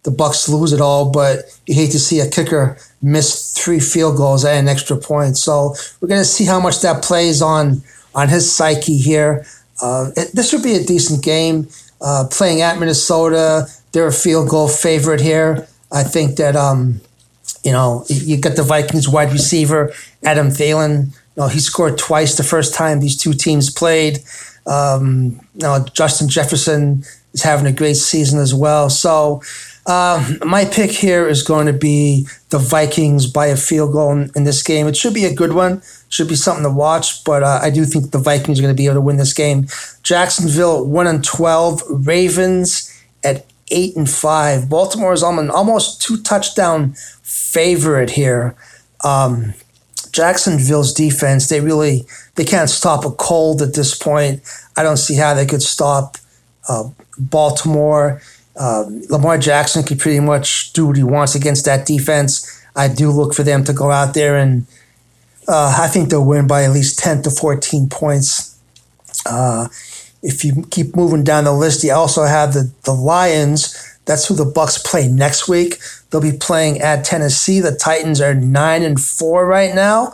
the 0.04 0.10
Bucks 0.10 0.48
lose 0.48 0.72
it 0.72 0.80
all, 0.80 1.10
but 1.10 1.58
you 1.66 1.74
hate 1.74 1.92
to 1.92 1.98
see 1.98 2.20
a 2.20 2.28
kicker 2.28 2.76
miss 3.00 3.52
three 3.52 3.80
field 3.80 4.16
goals 4.16 4.44
and 4.44 4.66
an 4.66 4.72
extra 4.72 4.96
point. 4.96 5.36
So 5.36 5.74
we're 6.00 6.08
going 6.08 6.20
to 6.20 6.24
see 6.24 6.44
how 6.44 6.60
much 6.60 6.80
that 6.80 7.02
plays 7.02 7.42
on 7.42 7.82
on 8.14 8.28
his 8.28 8.54
psyche 8.54 8.98
here. 8.98 9.46
Uh, 9.80 10.10
it, 10.16 10.32
this 10.34 10.52
would 10.52 10.62
be 10.62 10.74
a 10.74 10.84
decent 10.84 11.24
game. 11.24 11.68
Uh, 12.00 12.26
playing 12.30 12.60
at 12.60 12.78
Minnesota, 12.78 13.66
they're 13.92 14.08
a 14.08 14.12
field 14.12 14.48
goal 14.48 14.68
favorite 14.68 15.20
here. 15.20 15.66
I 15.90 16.02
think 16.02 16.36
that 16.36 16.56
um, 16.56 17.00
you 17.64 17.72
know 17.72 18.04
you 18.08 18.38
got 18.38 18.56
the 18.56 18.62
Vikings 18.62 19.08
wide 19.08 19.32
receiver 19.32 19.92
Adam 20.24 20.48
Thielen 20.48 21.12
know, 21.36 21.48
he 21.48 21.60
scored 21.60 21.98
twice 21.98 22.36
the 22.36 22.42
first 22.42 22.74
time 22.74 23.00
these 23.00 23.16
two 23.16 23.32
teams 23.32 23.70
played. 23.70 24.18
Um, 24.66 25.40
you 25.54 25.62
know, 25.62 25.84
Justin 25.92 26.28
Jefferson 26.28 27.04
is 27.32 27.42
having 27.42 27.66
a 27.66 27.72
great 27.72 27.96
season 27.96 28.38
as 28.38 28.54
well. 28.54 28.90
So 28.90 29.42
uh, 29.86 30.34
my 30.44 30.64
pick 30.64 30.90
here 30.90 31.26
is 31.26 31.42
going 31.42 31.66
to 31.66 31.72
be 31.72 32.26
the 32.50 32.58
Vikings 32.58 33.26
by 33.26 33.46
a 33.46 33.56
field 33.56 33.92
goal 33.92 34.12
in, 34.12 34.30
in, 34.36 34.44
this 34.44 34.62
game. 34.62 34.86
It 34.86 34.96
should 34.96 35.14
be 35.14 35.24
a 35.24 35.34
good 35.34 35.54
one. 35.54 35.82
Should 36.08 36.28
be 36.28 36.36
something 36.36 36.62
to 36.62 36.70
watch, 36.70 37.24
but 37.24 37.42
uh, 37.42 37.58
I 37.62 37.70
do 37.70 37.84
think 37.84 38.10
the 38.10 38.18
Vikings 38.18 38.58
are 38.58 38.62
going 38.62 38.74
to 38.74 38.80
be 38.80 38.86
able 38.86 38.96
to 38.96 39.00
win 39.00 39.16
this 39.16 39.32
game. 39.32 39.66
Jacksonville 40.02 40.86
one 40.86 41.06
and 41.06 41.24
twelve. 41.24 41.82
Ravens 41.88 42.92
at 43.24 43.44
eight 43.72 43.96
and 43.96 44.08
five. 44.08 44.68
Baltimore 44.68 45.12
is 45.12 45.22
almost 45.22 46.00
two 46.00 46.22
touchdown 46.22 46.94
favorite 47.22 48.10
here. 48.10 48.54
Um, 49.04 49.54
Jacksonville's 50.12 50.92
defense, 50.92 51.48
they 51.48 51.60
really 51.60 52.04
they 52.34 52.44
can't 52.44 52.70
stop 52.70 53.04
a 53.04 53.10
cold 53.10 53.62
at 53.62 53.74
this 53.74 53.96
point. 53.96 54.42
I 54.76 54.82
don't 54.82 54.98
see 54.98 55.16
how 55.16 55.34
they 55.34 55.46
could 55.46 55.62
stop 55.62 56.18
uh, 56.68 56.84
Baltimore. 57.18 58.20
Uh, 58.56 58.84
Lamar 59.08 59.38
Jackson 59.38 59.82
can 59.82 59.98
pretty 59.98 60.20
much 60.20 60.72
do 60.72 60.86
what 60.86 60.96
he 60.96 61.02
wants 61.02 61.34
against 61.34 61.64
that 61.64 61.86
defense. 61.86 62.62
I 62.76 62.88
do 62.88 63.10
look 63.10 63.34
for 63.34 63.42
them 63.42 63.64
to 63.64 63.72
go 63.72 63.90
out 63.90 64.14
there 64.14 64.36
and 64.36 64.66
uh, 65.48 65.76
I 65.78 65.88
think 65.88 66.10
they'll 66.10 66.24
win 66.24 66.46
by 66.46 66.64
at 66.64 66.70
least 66.70 66.98
10 66.98 67.22
to 67.22 67.30
14 67.30 67.88
points. 67.88 68.58
Uh, 69.26 69.68
if 70.22 70.44
you 70.44 70.64
keep 70.70 70.94
moving 70.94 71.24
down 71.24 71.44
the 71.44 71.52
list, 71.52 71.82
you 71.82 71.92
also 71.92 72.24
have 72.24 72.54
the, 72.54 72.70
the 72.84 72.92
Lions. 72.92 73.98
That's 74.04 74.26
who 74.26 74.34
the 74.34 74.44
Bucks 74.44 74.78
play 74.78 75.08
next 75.08 75.48
week. 75.48 75.78
They'll 76.10 76.20
be 76.20 76.36
playing 76.36 76.80
at 76.80 77.04
Tennessee. 77.04 77.60
The 77.60 77.74
Titans 77.74 78.20
are 78.20 78.34
nine 78.34 78.82
and 78.82 79.00
four 79.00 79.46
right 79.46 79.74
now. 79.74 80.12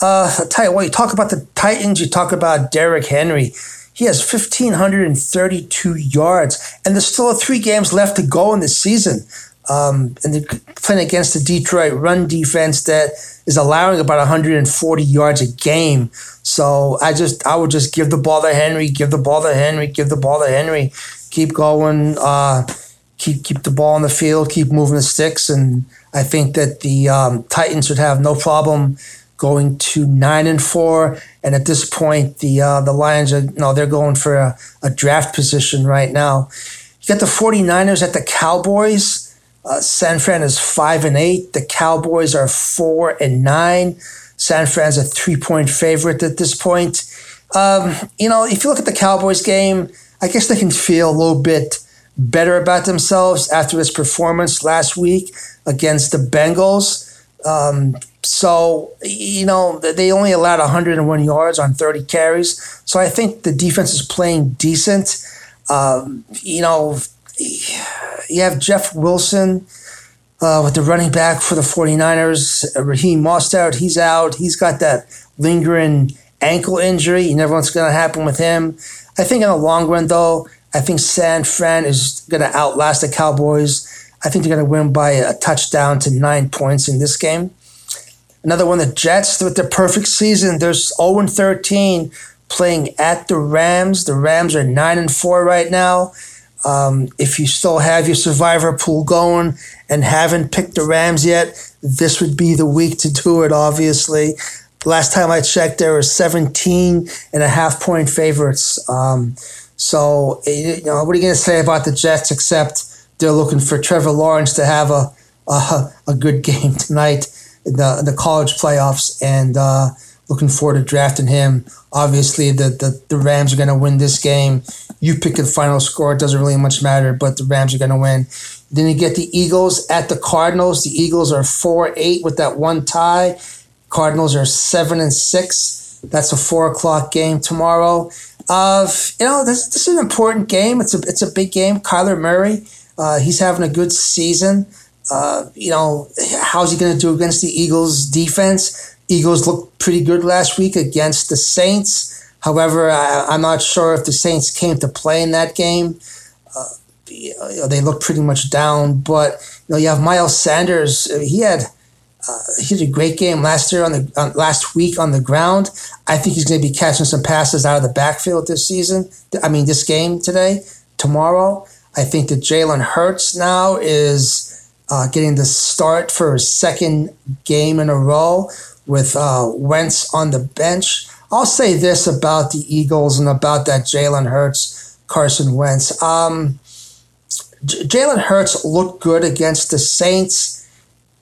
Uh, 0.00 0.44
you 0.58 0.72
what, 0.72 0.84
you 0.84 0.90
talk 0.90 1.12
about 1.12 1.30
the 1.30 1.46
Titans, 1.54 2.00
you 2.00 2.08
talk 2.08 2.32
about 2.32 2.70
Derrick 2.70 3.06
Henry. 3.06 3.52
He 3.96 4.04
has 4.04 4.20
1,532 4.20 5.96
yards, 5.96 6.74
and 6.84 6.94
there's 6.94 7.06
still 7.06 7.32
three 7.32 7.58
games 7.58 7.94
left 7.94 8.16
to 8.16 8.22
go 8.22 8.52
in 8.52 8.60
the 8.60 8.68
season. 8.68 9.26
Um, 9.70 10.14
and 10.22 10.34
they're 10.34 10.60
playing 10.76 11.04
against 11.04 11.32
the 11.32 11.40
Detroit 11.40 11.94
run 11.94 12.28
defense 12.28 12.84
that 12.84 13.10
is 13.46 13.56
allowing 13.56 13.98
about 13.98 14.18
140 14.18 15.02
yards 15.02 15.40
a 15.40 15.50
game. 15.50 16.10
So 16.42 16.98
I 17.00 17.14
just, 17.14 17.44
I 17.46 17.56
would 17.56 17.70
just 17.70 17.94
give 17.94 18.10
the 18.10 18.18
ball 18.18 18.42
to 18.42 18.52
Henry, 18.54 18.88
give 18.88 19.10
the 19.10 19.18
ball 19.18 19.42
to 19.42 19.54
Henry, 19.54 19.86
give 19.86 20.10
the 20.10 20.16
ball 20.16 20.40
to 20.40 20.46
Henry, 20.46 20.92
keep 21.30 21.54
going. 21.54 22.16
Uh, 22.18 22.66
keep 23.18 23.44
keep 23.44 23.62
the 23.62 23.70
ball 23.70 23.94
on 23.94 24.02
the 24.02 24.08
field, 24.08 24.50
keep 24.50 24.70
moving 24.70 24.96
the 24.96 25.02
sticks, 25.02 25.48
and 25.48 25.84
I 26.12 26.22
think 26.22 26.54
that 26.54 26.80
the 26.80 27.08
um, 27.08 27.44
Titans 27.44 27.88
would 27.88 27.98
have 27.98 28.20
no 28.20 28.34
problem 28.34 28.98
going 29.36 29.78
to 29.78 30.06
nine 30.06 30.46
and 30.46 30.62
four. 30.62 31.18
And 31.46 31.54
at 31.54 31.64
this 31.64 31.88
point, 31.88 32.38
the 32.38 32.60
uh, 32.60 32.80
the 32.80 32.92
Lions 32.92 33.32
are 33.32 33.42
no, 33.42 33.72
they're 33.72 33.86
going 33.86 34.16
for 34.16 34.34
a, 34.34 34.58
a, 34.82 34.90
draft 34.90 35.32
position 35.32 35.86
right 35.86 36.10
now. 36.10 36.48
You 37.02 37.14
got 37.14 37.20
the 37.20 37.26
49ers 37.26 38.02
at 38.02 38.14
the 38.14 38.22
Cowboys. 38.22 39.32
Uh, 39.64 39.80
San 39.80 40.18
Fran 40.18 40.42
is 40.42 40.58
five 40.58 41.04
and 41.04 41.16
eight. 41.16 41.52
The 41.52 41.64
Cowboys 41.64 42.34
are 42.34 42.48
four 42.48 43.16
and 43.22 43.44
nine. 43.44 43.94
San 44.36 44.66
Fran's 44.66 44.98
a 44.98 45.04
three 45.04 45.36
point 45.36 45.70
favorite 45.70 46.20
at 46.24 46.36
this 46.36 46.52
point. 46.52 47.04
Um, 47.54 47.94
you 48.18 48.28
know, 48.28 48.44
if 48.44 48.64
you 48.64 48.70
look 48.70 48.80
at 48.80 48.84
the 48.84 48.92
Cowboys 48.92 49.40
game, 49.40 49.88
I 50.20 50.26
guess 50.26 50.48
they 50.48 50.58
can 50.58 50.72
feel 50.72 51.08
a 51.08 51.16
little 51.16 51.40
bit 51.40 51.78
better 52.18 52.60
about 52.60 52.86
themselves 52.86 53.48
after 53.50 53.78
his 53.78 53.90
performance 53.92 54.64
last 54.64 54.96
week 54.96 55.32
against 55.64 56.10
the 56.10 56.18
Bengals. 56.18 57.05
Um, 57.46 57.96
so, 58.22 58.92
you 59.02 59.46
know, 59.46 59.78
they 59.78 60.10
only 60.10 60.32
allowed 60.32 60.58
101 60.58 61.24
yards 61.24 61.58
on 61.58 61.74
30 61.74 62.04
carries. 62.04 62.60
So 62.84 62.98
I 62.98 63.08
think 63.08 63.44
the 63.44 63.52
defense 63.52 63.94
is 63.94 64.02
playing 64.02 64.50
decent. 64.50 65.24
Um, 65.70 66.24
you 66.42 66.60
know, 66.60 66.98
you 67.38 68.42
have 68.42 68.58
Jeff 68.58 68.94
Wilson 68.94 69.66
uh, 70.40 70.60
with 70.64 70.74
the 70.74 70.82
running 70.82 71.12
back 71.12 71.40
for 71.40 71.54
the 71.54 71.60
49ers, 71.60 72.64
Raheem 72.84 73.22
Mostert. 73.22 73.76
He's 73.76 73.96
out. 73.96 74.36
He's 74.36 74.56
got 74.56 74.80
that 74.80 75.06
lingering 75.38 76.12
ankle 76.40 76.78
injury. 76.78 77.22
You 77.22 77.36
never 77.36 77.50
know 77.50 77.56
what's 77.56 77.70
going 77.70 77.88
to 77.88 77.92
happen 77.92 78.24
with 78.24 78.38
him. 78.38 78.76
I 79.18 79.24
think 79.24 79.42
in 79.42 79.48
the 79.48 79.56
long 79.56 79.88
run, 79.88 80.08
though, 80.08 80.48
I 80.74 80.80
think 80.80 81.00
San 81.00 81.44
Fran 81.44 81.84
is 81.84 82.26
going 82.28 82.42
to 82.42 82.54
outlast 82.54 83.00
the 83.00 83.08
Cowboys. 83.08 83.85
I 84.24 84.28
think 84.28 84.44
they're 84.44 84.54
going 84.54 84.64
to 84.64 84.70
win 84.70 84.92
by 84.92 85.10
a 85.10 85.36
touchdown 85.38 85.98
to 86.00 86.10
nine 86.10 86.48
points 86.48 86.88
in 86.88 86.98
this 86.98 87.16
game. 87.16 87.50
Another 88.42 88.66
one, 88.66 88.78
the 88.78 88.86
Jets 88.86 89.42
with 89.42 89.56
their 89.56 89.68
perfect 89.68 90.06
season. 90.06 90.58
They're 90.58 90.72
0 90.72 91.26
13 91.26 92.10
playing 92.48 92.94
at 92.98 93.28
the 93.28 93.38
Rams. 93.38 94.04
The 94.04 94.14
Rams 94.14 94.54
are 94.54 94.64
9 94.64 94.98
and 94.98 95.10
4 95.10 95.44
right 95.44 95.70
now. 95.70 96.12
Um, 96.64 97.08
if 97.18 97.38
you 97.38 97.46
still 97.46 97.78
have 97.78 98.06
your 98.06 98.14
survivor 98.14 98.76
pool 98.76 99.04
going 99.04 99.54
and 99.88 100.02
haven't 100.02 100.52
picked 100.52 100.74
the 100.74 100.84
Rams 100.84 101.24
yet, 101.24 101.72
this 101.82 102.20
would 102.20 102.36
be 102.36 102.54
the 102.54 102.66
week 102.66 102.98
to 102.98 103.12
do 103.12 103.42
it, 103.42 103.52
obviously. 103.52 104.34
Last 104.84 105.12
time 105.12 105.30
I 105.30 105.40
checked, 105.40 105.78
there 105.78 105.92
were 105.92 106.02
17 106.02 107.08
and 107.32 107.42
a 107.42 107.48
half 107.48 107.80
point 107.80 108.08
favorites. 108.08 108.88
Um, 108.88 109.34
so, 109.76 110.40
you 110.46 110.82
know, 110.84 111.04
what 111.04 111.12
are 111.12 111.16
you 111.16 111.22
going 111.22 111.34
to 111.34 111.40
say 111.40 111.60
about 111.60 111.84
the 111.84 111.92
Jets 111.92 112.30
except 112.30 112.95
they're 113.18 113.32
looking 113.32 113.60
for 113.60 113.80
Trevor 113.80 114.10
Lawrence 114.10 114.52
to 114.54 114.64
have 114.64 114.90
a 114.90 115.10
a, 115.48 115.92
a 116.08 116.14
good 116.14 116.42
game 116.42 116.74
tonight 116.74 117.26
in 117.64 117.74
the, 117.74 118.02
the 118.04 118.14
college 118.16 118.54
playoffs 118.54 119.22
and 119.22 119.56
uh, 119.56 119.90
looking 120.28 120.48
forward 120.48 120.78
to 120.78 120.84
drafting 120.84 121.26
him. 121.26 121.64
Obviously, 121.92 122.50
the, 122.50 122.70
the, 122.70 123.02
the 123.08 123.16
Rams 123.16 123.52
are 123.52 123.56
going 123.56 123.68
to 123.68 123.74
win 123.74 123.98
this 123.98 124.20
game. 124.20 124.62
You 125.00 125.14
pick 125.14 125.36
the 125.36 125.44
final 125.44 125.80
score, 125.80 126.12
it 126.12 126.18
doesn't 126.18 126.40
really 126.40 126.56
much 126.56 126.82
matter, 126.82 127.12
but 127.12 127.36
the 127.36 127.44
Rams 127.44 127.74
are 127.74 127.78
going 127.78 127.90
to 127.90 127.96
win. 127.96 128.26
Then 128.70 128.88
you 128.88 128.98
get 128.98 129.14
the 129.14 129.28
Eagles 129.36 129.88
at 129.88 130.08
the 130.08 130.16
Cardinals. 130.16 130.84
The 130.84 130.90
Eagles 130.90 131.32
are 131.32 131.44
4 131.44 131.94
8 131.96 132.24
with 132.24 132.36
that 132.38 132.58
one 132.58 132.84
tie. 132.84 133.38
Cardinals 133.88 134.34
are 134.34 134.44
7 134.44 135.00
and 135.00 135.12
6. 135.12 136.00
That's 136.04 136.32
a 136.32 136.36
4 136.36 136.72
o'clock 136.72 137.12
game 137.12 137.40
tomorrow 137.40 138.10
of 138.48 139.12
you 139.18 139.26
know 139.26 139.44
this 139.44 139.66
this 139.68 139.88
is 139.88 139.96
an 139.96 140.04
important 140.04 140.48
game. 140.48 140.80
It's 140.80 140.94
a 140.94 140.98
it's 140.98 141.22
a 141.22 141.32
big 141.32 141.50
game. 141.50 141.80
Kyler 141.80 142.18
Murray, 142.18 142.64
uh, 142.98 143.18
he's 143.18 143.38
having 143.38 143.62
a 143.62 143.72
good 143.72 143.92
season, 143.92 144.66
Uh, 145.08 145.48
you 145.54 145.70
know, 145.70 146.08
how's 146.40 146.72
he 146.72 146.78
going 146.78 146.92
to 146.92 146.98
do 146.98 147.14
against 147.14 147.40
the 147.40 147.48
Eagles 147.48 148.06
defense? 148.06 148.96
Eagles 149.08 149.46
looked 149.46 149.78
pretty 149.78 150.02
good 150.02 150.24
last 150.24 150.58
week 150.58 150.74
against 150.74 151.28
the 151.28 151.36
Saints. 151.36 152.12
However, 152.40 152.90
I, 152.90 153.34
am 153.34 153.40
not 153.40 153.62
sure 153.62 153.94
if 153.94 154.04
the 154.04 154.12
Saints 154.12 154.50
came 154.50 154.78
to 154.78 154.88
play 154.88 155.22
in 155.22 155.30
that 155.30 155.54
game. 155.54 156.00
Uh, 156.56 156.68
you 157.08 157.34
know, 157.38 157.68
they 157.68 157.80
looked 157.80 158.02
pretty 158.02 158.20
much 158.20 158.50
down, 158.50 159.00
but 159.00 159.38
you 159.68 159.74
know, 159.74 159.76
you 159.78 159.88
have 159.88 160.00
Miles 160.00 160.36
Sanders. 160.36 161.06
He 161.22 161.40
had 161.40 161.62
uh, 162.28 162.38
he 162.60 162.74
had 162.74 162.88
a 162.88 162.90
great 162.90 163.16
game 163.16 163.42
last 163.42 163.72
year 163.72 163.84
on 163.84 163.92
the 163.92 164.12
on, 164.16 164.32
last 164.32 164.74
week 164.74 164.98
on 164.98 165.12
the 165.12 165.20
ground. 165.20 165.70
I 166.08 166.18
think 166.18 166.34
he's 166.34 166.44
going 166.44 166.60
to 166.60 166.68
be 166.68 166.74
catching 166.74 167.06
some 167.06 167.22
passes 167.22 167.64
out 167.64 167.76
of 167.76 167.82
the 167.84 167.92
backfield 167.92 168.48
this 168.48 168.66
season. 168.66 169.08
I 169.42 169.48
mean, 169.48 169.66
this 169.66 169.84
game 169.84 170.20
today, 170.20 170.64
tomorrow. 170.98 171.66
I 171.96 172.04
think 172.04 172.28
that 172.28 172.40
Jalen 172.40 172.82
Hurts 172.82 173.36
now 173.36 173.76
is 173.76 174.70
uh, 174.90 175.08
getting 175.08 175.34
the 175.34 175.44
start 175.44 176.10
for 176.10 176.34
his 176.34 176.52
second 176.52 177.16
game 177.44 177.80
in 177.80 177.88
a 177.88 177.96
row 177.96 178.50
with 178.86 179.16
uh, 179.16 179.50
Wentz 179.54 180.12
on 180.14 180.30
the 180.30 180.38
bench. 180.38 181.06
I'll 181.32 181.46
say 181.46 181.74
this 181.74 182.06
about 182.06 182.52
the 182.52 182.64
Eagles 182.68 183.18
and 183.18 183.28
about 183.28 183.66
that 183.66 183.82
Jalen 183.82 184.30
Hurts, 184.30 184.98
Carson 185.06 185.54
Wentz. 185.54 186.00
Um, 186.02 186.60
J- 187.64 187.84
Jalen 187.84 188.22
Hurts 188.22 188.64
looked 188.64 189.02
good 189.02 189.24
against 189.24 189.70
the 189.70 189.78
Saints 189.78 190.56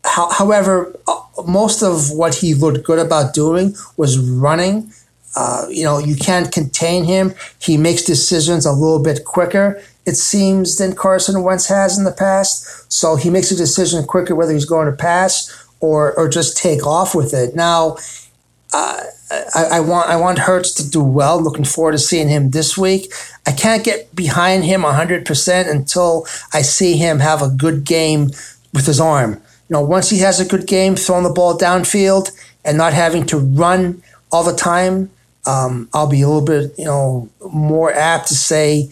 however, 0.04 0.94
uh, 1.08 1.20
most 1.46 1.82
of 1.82 2.10
what 2.10 2.36
he 2.36 2.54
looked 2.54 2.84
good 2.84 2.98
about 2.98 3.34
doing 3.34 3.74
was 3.96 4.18
running. 4.18 4.92
Uh, 5.36 5.66
you 5.68 5.84
know, 5.84 5.98
you 5.98 6.16
can't 6.16 6.52
contain 6.52 7.04
him. 7.04 7.34
He 7.58 7.76
makes 7.76 8.02
decisions 8.02 8.66
a 8.66 8.72
little 8.72 9.02
bit 9.02 9.24
quicker, 9.24 9.82
it 10.06 10.16
seems, 10.16 10.78
than 10.78 10.94
Carson 10.94 11.42
Wentz 11.42 11.66
has 11.68 11.98
in 11.98 12.04
the 12.04 12.12
past. 12.12 12.92
So 12.92 13.16
he 13.16 13.30
makes 13.30 13.50
a 13.50 13.56
decision 13.56 14.04
quicker 14.04 14.34
whether 14.34 14.52
he's 14.52 14.64
going 14.64 14.86
to 14.86 14.96
pass 14.96 15.50
or, 15.80 16.12
or 16.14 16.28
just 16.28 16.56
take 16.56 16.86
off 16.86 17.14
with 17.14 17.34
it. 17.34 17.54
Now, 17.54 17.96
uh, 18.72 19.00
I, 19.54 19.64
I, 19.72 19.80
want 19.80 20.08
I 20.08 20.16
want 20.16 20.38
Hurts 20.38 20.72
to 20.74 20.88
do 20.88 21.02
well. 21.02 21.40
Looking 21.40 21.64
forward 21.64 21.92
to 21.92 21.98
seeing 21.98 22.28
him 22.28 22.50
this 22.50 22.76
week. 22.76 23.12
I 23.46 23.52
can't 23.52 23.84
get 23.84 24.14
behind 24.14 24.64
him 24.64 24.82
100% 24.82 25.70
until 25.70 26.26
I 26.52 26.62
see 26.62 26.96
him 26.96 27.18
have 27.20 27.42
a 27.42 27.48
good 27.48 27.84
game 27.84 28.30
with 28.72 28.86
his 28.86 29.00
arm 29.00 29.40
you 29.68 29.74
know, 29.74 29.82
once 29.82 30.10
he 30.10 30.18
has 30.18 30.40
a 30.40 30.44
good 30.44 30.66
game, 30.66 30.94
throwing 30.94 31.24
the 31.24 31.30
ball 31.30 31.56
downfield 31.56 32.30
and 32.64 32.76
not 32.76 32.92
having 32.92 33.24
to 33.26 33.38
run 33.38 34.02
all 34.30 34.44
the 34.44 34.54
time, 34.54 35.10
um, 35.46 35.88
I'll 35.92 36.08
be 36.08 36.22
a 36.22 36.28
little 36.28 36.44
bit, 36.44 36.78
you 36.78 36.84
know, 36.84 37.28
more 37.52 37.92
apt 37.92 38.28
to 38.28 38.34
say, 38.34 38.90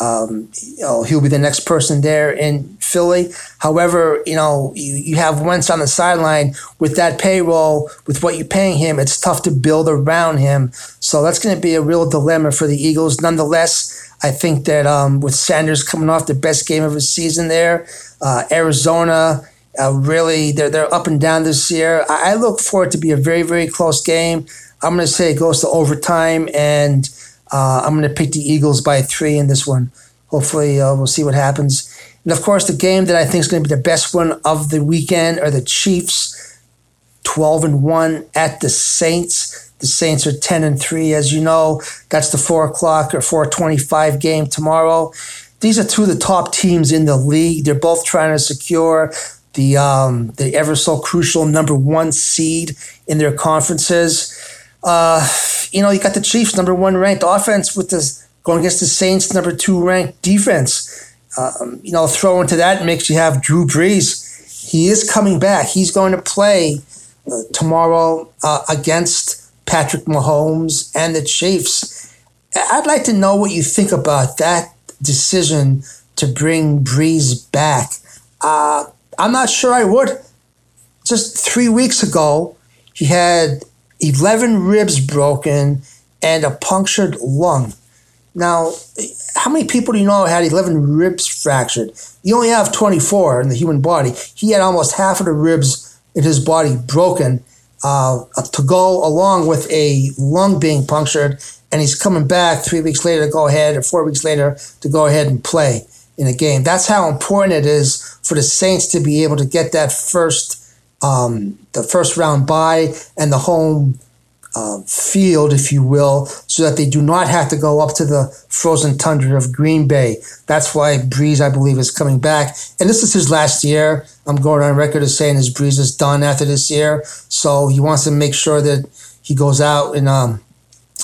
um, 0.00 0.48
you 0.60 0.82
know, 0.82 1.04
he'll 1.04 1.20
be 1.20 1.28
the 1.28 1.38
next 1.38 1.60
person 1.60 2.00
there 2.00 2.32
in 2.32 2.76
Philly. 2.80 3.30
However, 3.58 4.22
you 4.26 4.34
know, 4.34 4.72
you, 4.74 4.94
you 4.94 5.16
have 5.16 5.42
Wentz 5.42 5.70
on 5.70 5.78
the 5.78 5.86
sideline 5.86 6.54
with 6.80 6.96
that 6.96 7.20
payroll, 7.20 7.88
with 8.06 8.22
what 8.22 8.36
you're 8.36 8.46
paying 8.46 8.78
him, 8.78 8.98
it's 8.98 9.20
tough 9.20 9.42
to 9.42 9.50
build 9.50 9.88
around 9.88 10.38
him. 10.38 10.72
So 10.98 11.22
that's 11.22 11.38
going 11.38 11.54
to 11.54 11.60
be 11.60 11.74
a 11.74 11.82
real 11.82 12.08
dilemma 12.08 12.50
for 12.50 12.66
the 12.66 12.76
Eagles. 12.76 13.20
Nonetheless, 13.20 14.10
I 14.24 14.32
think 14.32 14.64
that 14.64 14.86
um, 14.86 15.20
with 15.20 15.34
Sanders 15.34 15.84
coming 15.84 16.08
off 16.08 16.26
the 16.26 16.34
best 16.34 16.66
game 16.66 16.82
of 16.82 16.94
his 16.94 17.08
season 17.08 17.48
there, 17.48 17.86
uh, 18.20 18.44
Arizona, 18.50 19.48
uh, 19.80 19.92
really, 19.92 20.52
they're 20.52 20.70
they're 20.70 20.92
up 20.92 21.06
and 21.06 21.20
down 21.20 21.44
this 21.44 21.70
year. 21.70 22.04
I, 22.08 22.32
I 22.32 22.34
look 22.34 22.60
for 22.60 22.84
it 22.84 22.90
to 22.92 22.98
be 22.98 23.10
a 23.10 23.16
very 23.16 23.42
very 23.42 23.66
close 23.66 24.02
game. 24.02 24.46
I'm 24.82 24.94
going 24.96 25.06
to 25.06 25.12
say 25.12 25.30
it 25.30 25.38
goes 25.38 25.60
to 25.60 25.68
overtime, 25.68 26.48
and 26.54 27.08
uh, 27.52 27.82
I'm 27.84 27.96
going 27.96 28.08
to 28.08 28.14
pick 28.14 28.32
the 28.32 28.40
Eagles 28.40 28.80
by 28.80 29.02
three 29.02 29.38
in 29.38 29.46
this 29.46 29.66
one. 29.66 29.92
Hopefully, 30.28 30.80
uh, 30.80 30.94
we'll 30.94 31.06
see 31.06 31.24
what 31.24 31.34
happens. 31.34 31.88
And 32.24 32.32
of 32.32 32.42
course, 32.42 32.66
the 32.66 32.76
game 32.76 33.06
that 33.06 33.16
I 33.16 33.24
think 33.24 33.40
is 33.40 33.48
going 33.48 33.62
to 33.62 33.68
be 33.68 33.74
the 33.74 33.80
best 33.80 34.14
one 34.14 34.40
of 34.44 34.70
the 34.70 34.82
weekend 34.82 35.40
are 35.40 35.50
the 35.50 35.62
Chiefs, 35.62 36.58
12 37.24 37.64
and 37.64 37.82
one 37.82 38.26
at 38.34 38.60
the 38.60 38.68
Saints. 38.68 39.70
The 39.78 39.86
Saints 39.86 40.26
are 40.26 40.36
10 40.36 40.64
and 40.64 40.80
three, 40.80 41.12
as 41.14 41.32
you 41.32 41.40
know. 41.40 41.82
That's 42.08 42.30
the 42.30 42.38
four 42.38 42.66
o'clock 42.66 43.14
or 43.14 43.18
4:25 43.18 44.20
game 44.20 44.46
tomorrow. 44.46 45.12
These 45.60 45.78
are 45.78 45.84
two 45.84 46.02
of 46.02 46.08
the 46.08 46.18
top 46.18 46.52
teams 46.52 46.92
in 46.92 47.04
the 47.04 47.16
league. 47.16 47.64
They're 47.64 47.74
both 47.74 48.04
trying 48.04 48.32
to 48.32 48.38
secure 48.38 49.12
the 49.54 49.76
um, 49.76 50.28
the 50.32 50.54
ever 50.54 50.74
so 50.74 50.98
crucial 50.98 51.46
number 51.46 51.74
one 51.74 52.12
seed 52.12 52.76
in 53.06 53.18
their 53.18 53.32
conferences. 53.32 54.38
Uh, 54.82 55.26
you 55.70 55.80
know, 55.82 55.90
you 55.90 56.00
got 56.00 56.14
the 56.14 56.20
Chiefs 56.20 56.56
number 56.56 56.74
one 56.74 56.96
ranked 56.96 57.24
offense 57.26 57.76
with 57.76 57.90
this 57.90 58.26
going 58.42 58.60
against 58.60 58.80
the 58.80 58.86
Saints 58.86 59.32
number 59.32 59.54
two 59.54 59.82
ranked 59.82 60.20
defense. 60.22 61.14
Um, 61.38 61.80
you 61.82 61.92
know, 61.92 62.06
throw 62.06 62.40
into 62.40 62.56
that 62.56 62.84
mix, 62.84 63.08
you 63.08 63.16
have 63.16 63.42
Drew 63.42 63.66
Brees. 63.66 64.70
He 64.70 64.88
is 64.88 65.10
coming 65.10 65.38
back. 65.38 65.68
He's 65.68 65.90
going 65.90 66.12
to 66.12 66.20
play 66.20 66.78
uh, 67.30 67.42
tomorrow 67.52 68.30
uh, 68.42 68.62
against 68.68 69.50
Patrick 69.66 70.04
Mahomes 70.04 70.90
and 70.94 71.14
the 71.14 71.22
Chiefs. 71.22 72.14
I'd 72.54 72.86
like 72.86 73.04
to 73.04 73.12
know 73.12 73.36
what 73.36 73.50
you 73.50 73.62
think 73.62 73.92
about 73.92 74.36
that 74.38 74.74
decision 75.00 75.82
to 76.16 76.26
bring 76.26 76.84
Brees 76.84 77.50
back. 77.50 77.90
Uh, 78.40 78.84
I'm 79.22 79.30
not 79.30 79.48
sure 79.48 79.72
I 79.72 79.84
would. 79.84 80.18
Just 81.04 81.38
three 81.38 81.68
weeks 81.68 82.02
ago, 82.02 82.56
he 82.92 83.04
had 83.04 83.62
11 84.00 84.64
ribs 84.64 84.98
broken 84.98 85.82
and 86.20 86.42
a 86.42 86.50
punctured 86.50 87.14
lung. 87.20 87.72
Now, 88.34 88.72
how 89.36 89.48
many 89.52 89.68
people 89.68 89.92
do 89.92 90.00
you 90.00 90.06
know 90.06 90.24
had 90.24 90.42
11 90.42 90.96
ribs 90.96 91.28
fractured? 91.28 91.92
You 92.24 92.34
only 92.34 92.48
have 92.48 92.72
24 92.72 93.42
in 93.42 93.48
the 93.48 93.54
human 93.54 93.80
body. 93.80 94.10
He 94.34 94.50
had 94.50 94.60
almost 94.60 94.96
half 94.96 95.20
of 95.20 95.26
the 95.26 95.32
ribs 95.32 95.96
in 96.16 96.24
his 96.24 96.40
body 96.40 96.74
broken 96.76 97.44
uh, 97.84 98.24
to 98.52 98.62
go 98.64 99.06
along 99.06 99.46
with 99.46 99.70
a 99.70 100.10
lung 100.18 100.58
being 100.58 100.84
punctured, 100.84 101.38
and 101.70 101.80
he's 101.80 101.94
coming 101.94 102.26
back 102.26 102.64
three 102.64 102.80
weeks 102.80 103.04
later 103.04 103.26
to 103.26 103.30
go 103.30 103.46
ahead, 103.46 103.76
or 103.76 103.82
four 103.82 104.02
weeks 104.02 104.24
later 104.24 104.58
to 104.80 104.88
go 104.88 105.06
ahead 105.06 105.28
and 105.28 105.44
play 105.44 105.86
in 106.18 106.26
a 106.26 106.32
game. 106.32 106.64
That's 106.64 106.88
how 106.88 107.08
important 107.08 107.52
it 107.52 107.66
is 107.66 108.01
for 108.32 108.36
the 108.36 108.42
Saints 108.42 108.86
to 108.86 108.98
be 108.98 109.24
able 109.24 109.36
to 109.36 109.44
get 109.44 109.72
that 109.72 109.92
first 109.92 110.58
um, 111.02 111.58
the 111.72 111.82
first 111.82 112.16
round 112.16 112.46
bye 112.46 112.94
and 113.18 113.30
the 113.30 113.36
home 113.36 113.98
uh, 114.54 114.80
field, 114.82 115.52
if 115.52 115.70
you 115.70 115.82
will, 115.82 116.24
so 116.46 116.62
that 116.62 116.78
they 116.78 116.88
do 116.88 117.02
not 117.02 117.28
have 117.28 117.50
to 117.50 117.56
go 117.56 117.80
up 117.80 117.94
to 117.96 118.06
the 118.06 118.32
frozen 118.48 118.96
tundra 118.96 119.36
of 119.36 119.52
Green 119.52 119.86
Bay. 119.86 120.16
That's 120.46 120.74
why 120.74 120.96
Brees, 120.96 121.42
I 121.42 121.50
believe, 121.50 121.76
is 121.76 121.90
coming 121.90 122.18
back. 122.20 122.56
And 122.80 122.88
this 122.88 123.02
is 123.02 123.12
his 123.12 123.30
last 123.30 123.64
year. 123.64 124.06
I'm 124.26 124.36
going 124.36 124.62
on 124.62 124.76
record 124.76 125.02
as 125.02 125.18
saying 125.18 125.36
his 125.36 125.52
Brees 125.52 125.78
is 125.78 125.94
done 125.94 126.22
after 126.22 126.46
this 126.46 126.70
year. 126.70 127.02
So 127.28 127.68
he 127.68 127.80
wants 127.80 128.04
to 128.04 128.10
make 128.10 128.34
sure 128.34 128.62
that 128.62 128.88
he 129.22 129.34
goes 129.34 129.60
out 129.60 129.92
in 129.92 130.08
um, 130.08 130.40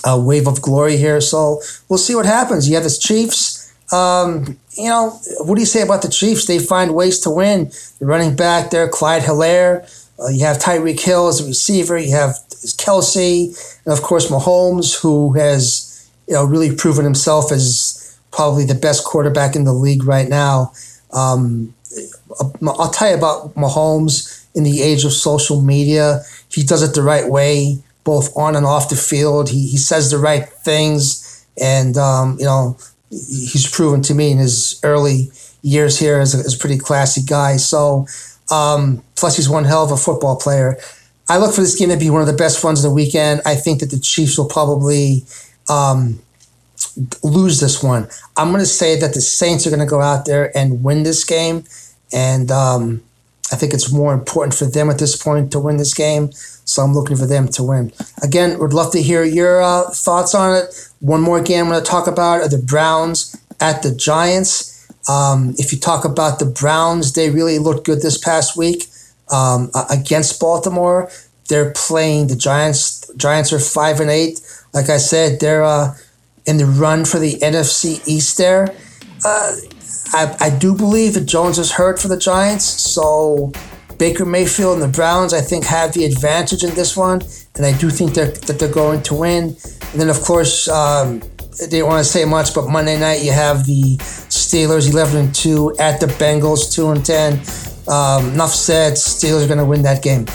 a 0.02 0.18
wave 0.18 0.46
of 0.46 0.62
glory 0.62 0.96
here. 0.96 1.20
So 1.20 1.60
we'll 1.90 1.98
see 1.98 2.14
what 2.14 2.24
happens. 2.24 2.68
You 2.68 2.76
have 2.76 2.84
the 2.84 2.98
Chiefs. 2.98 3.74
Um, 3.92 4.58
you 4.78 4.88
know, 4.88 5.10
what 5.40 5.56
do 5.56 5.60
you 5.60 5.66
say 5.66 5.82
about 5.82 6.02
the 6.02 6.08
Chiefs? 6.08 6.46
They 6.46 6.60
find 6.60 6.94
ways 6.94 7.18
to 7.20 7.30
win. 7.30 7.72
The 7.98 8.06
running 8.06 8.36
back 8.36 8.70
there, 8.70 8.88
Clyde 8.88 9.22
Helaire. 9.22 9.82
Uh, 10.20 10.28
you 10.28 10.44
have 10.44 10.58
Tyreek 10.58 11.00
Hill 11.00 11.28
as 11.28 11.40
a 11.40 11.46
receiver. 11.46 11.98
You 11.98 12.12
have 12.12 12.38
Kelce, 12.76 13.80
and 13.84 13.92
of 13.92 14.02
course 14.02 14.30
Mahomes, 14.30 15.00
who 15.00 15.32
has 15.34 16.08
you 16.26 16.34
know 16.34 16.44
really 16.44 16.74
proven 16.74 17.04
himself 17.04 17.50
as 17.50 18.18
probably 18.30 18.64
the 18.64 18.74
best 18.74 19.04
quarterback 19.04 19.56
in 19.56 19.64
the 19.64 19.72
league 19.72 20.04
right 20.04 20.28
now. 20.28 20.72
Um, 21.12 21.74
I'll 22.62 22.90
tell 22.90 23.10
you 23.10 23.16
about 23.16 23.54
Mahomes 23.54 24.46
in 24.54 24.62
the 24.62 24.82
age 24.82 25.04
of 25.04 25.12
social 25.12 25.60
media. 25.60 26.22
He 26.50 26.62
does 26.62 26.82
it 26.82 26.94
the 26.94 27.02
right 27.02 27.28
way, 27.28 27.78
both 28.04 28.36
on 28.36 28.54
and 28.54 28.66
off 28.66 28.90
the 28.90 28.96
field. 28.96 29.50
He, 29.50 29.68
he 29.68 29.76
says 29.76 30.10
the 30.10 30.18
right 30.18 30.48
things, 30.48 31.46
and 31.60 31.96
um, 31.96 32.36
you 32.38 32.46
know 32.46 32.76
he's 33.10 33.68
proven 33.70 34.02
to 34.02 34.14
me 34.14 34.30
in 34.30 34.38
his 34.38 34.80
early 34.82 35.30
years 35.62 35.98
here 35.98 36.20
as 36.20 36.34
a, 36.34 36.38
as 36.38 36.54
a 36.54 36.58
pretty 36.58 36.78
classy 36.78 37.22
guy. 37.22 37.56
So, 37.56 38.06
um, 38.50 39.02
plus 39.16 39.36
he's 39.36 39.48
one 39.48 39.64
hell 39.64 39.84
of 39.84 39.90
a 39.90 39.96
football 39.96 40.36
player. 40.36 40.78
I 41.28 41.36
look 41.38 41.54
for 41.54 41.60
this 41.60 41.78
game 41.78 41.90
to 41.90 41.96
be 41.96 42.10
one 42.10 42.22
of 42.22 42.26
the 42.26 42.32
best 42.32 42.64
ones 42.64 42.84
of 42.84 42.90
the 42.90 42.94
weekend. 42.94 43.42
I 43.44 43.54
think 43.54 43.80
that 43.80 43.90
the 43.90 43.98
Chiefs 43.98 44.38
will 44.38 44.48
probably 44.48 45.24
um, 45.68 46.20
lose 47.22 47.60
this 47.60 47.82
one. 47.82 48.08
I'm 48.36 48.48
going 48.48 48.60
to 48.60 48.66
say 48.66 48.98
that 48.98 49.14
the 49.14 49.20
Saints 49.20 49.66
are 49.66 49.70
going 49.70 49.80
to 49.80 49.86
go 49.86 50.00
out 50.00 50.24
there 50.24 50.56
and 50.56 50.82
win 50.82 51.02
this 51.02 51.24
game, 51.24 51.64
and 52.12 52.50
um, 52.50 53.02
I 53.52 53.56
think 53.56 53.72
it's 53.72 53.92
more 53.92 54.12
important 54.12 54.54
for 54.54 54.66
them 54.66 54.90
at 54.90 54.98
this 54.98 55.20
point 55.20 55.52
to 55.52 55.58
win 55.58 55.76
this 55.76 55.94
game. 55.94 56.32
So 56.32 56.82
I'm 56.82 56.92
looking 56.92 57.16
for 57.16 57.26
them 57.26 57.48
to 57.48 57.62
win. 57.62 57.92
Again, 58.22 58.58
would 58.58 58.74
love 58.74 58.92
to 58.92 59.02
hear 59.02 59.24
your 59.24 59.62
uh, 59.62 59.90
thoughts 59.90 60.34
on 60.34 60.54
it. 60.56 60.90
One 61.00 61.22
more 61.22 61.42
game 61.42 61.64
I'm 61.64 61.70
going 61.70 61.82
to 61.82 61.90
talk 61.90 62.06
about 62.06 62.42
are 62.42 62.48
the 62.48 62.58
Browns 62.58 63.36
at 63.60 63.82
the 63.82 63.94
Giants. 63.94 64.86
Um, 65.08 65.54
if 65.56 65.72
you 65.72 65.78
talk 65.78 66.04
about 66.04 66.38
the 66.38 66.44
Browns, 66.44 67.14
they 67.14 67.30
really 67.30 67.58
looked 67.58 67.86
good 67.86 68.02
this 68.02 68.18
past 68.18 68.56
week 68.56 68.84
um, 69.32 69.70
against 69.90 70.40
Baltimore. 70.40 71.10
They're 71.48 71.72
playing 71.72 72.26
the 72.26 72.36
Giants. 72.36 73.10
Giants 73.16 73.52
are 73.52 73.58
five 73.58 74.00
and 74.00 74.10
eight. 74.10 74.40
Like 74.74 74.90
I 74.90 74.98
said, 74.98 75.40
they're 75.40 75.64
uh, 75.64 75.94
in 76.44 76.58
the 76.58 76.66
run 76.66 77.04
for 77.06 77.18
the 77.18 77.34
NFC 77.36 78.06
East. 78.06 78.36
There, 78.36 78.74
uh, 79.24 79.56
I, 80.12 80.36
I 80.40 80.50
do 80.50 80.74
believe 80.74 81.14
that 81.14 81.26
Jones 81.26 81.58
is 81.58 81.72
hurt 81.72 82.00
for 82.00 82.08
the 82.08 82.16
Giants, 82.16 82.64
so 82.64 83.52
Baker 83.98 84.24
Mayfield 84.24 84.74
and 84.74 84.82
the 84.82 84.94
Browns, 84.96 85.34
I 85.34 85.40
think, 85.40 85.64
have 85.64 85.92
the 85.92 86.04
advantage 86.04 86.62
in 86.64 86.74
this 86.74 86.96
one, 86.96 87.20
and 87.56 87.66
I 87.66 87.76
do 87.76 87.90
think 87.90 88.14
they're, 88.14 88.30
that 88.30 88.58
they're 88.58 88.72
going 88.72 89.02
to 89.04 89.14
win. 89.14 89.56
And 89.92 90.00
then, 90.00 90.08
of 90.08 90.20
course, 90.22 90.68
um, 90.68 91.20
they 91.58 91.66
didn't 91.66 91.86
want 91.86 92.04
to 92.04 92.10
say 92.10 92.24
much, 92.24 92.54
but 92.54 92.68
Monday 92.68 92.98
night 92.98 93.22
you 93.22 93.32
have 93.32 93.66
the 93.66 93.96
Steelers 93.98 94.90
11 94.90 95.16
and 95.16 95.34
2 95.34 95.76
at 95.78 96.00
the 96.00 96.06
Bengals 96.06 96.72
2 96.72 96.90
and 96.90 97.04
10. 97.04 97.32
Um, 97.88 98.34
enough 98.34 98.50
said, 98.50 98.94
Steelers 98.94 99.44
are 99.44 99.48
going 99.48 99.58
to 99.58 99.64
win 99.64 99.82
that 99.82 100.02
game. 100.02 100.26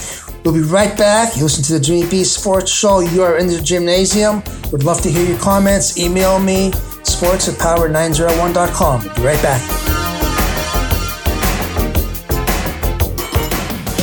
We'll 0.44 0.54
be 0.54 0.62
right 0.62 0.98
back. 0.98 1.38
You 1.38 1.44
listen 1.44 1.64
to 1.64 1.74
the 1.74 1.80
Jimmy 1.80 2.10
B 2.10 2.24
Sports 2.26 2.72
Show. 2.72 3.00
You 3.00 3.24
are 3.24 3.38
in 3.38 3.48
the 3.48 3.54
Jimnasium. 3.54 4.44
Would 4.72 4.84
love 4.84 5.02
to 5.04 5.10
hear 5.10 5.26
your 5.26 5.40
comments. 5.40 5.98
Email 5.98 6.40
me, 6.40 6.74
sports 7.14 7.48
at 7.48 7.56
power901.com. 7.56 9.04
We'll 9.04 9.16
be 9.16 9.22
right 9.22 9.42
back. 9.42 10.13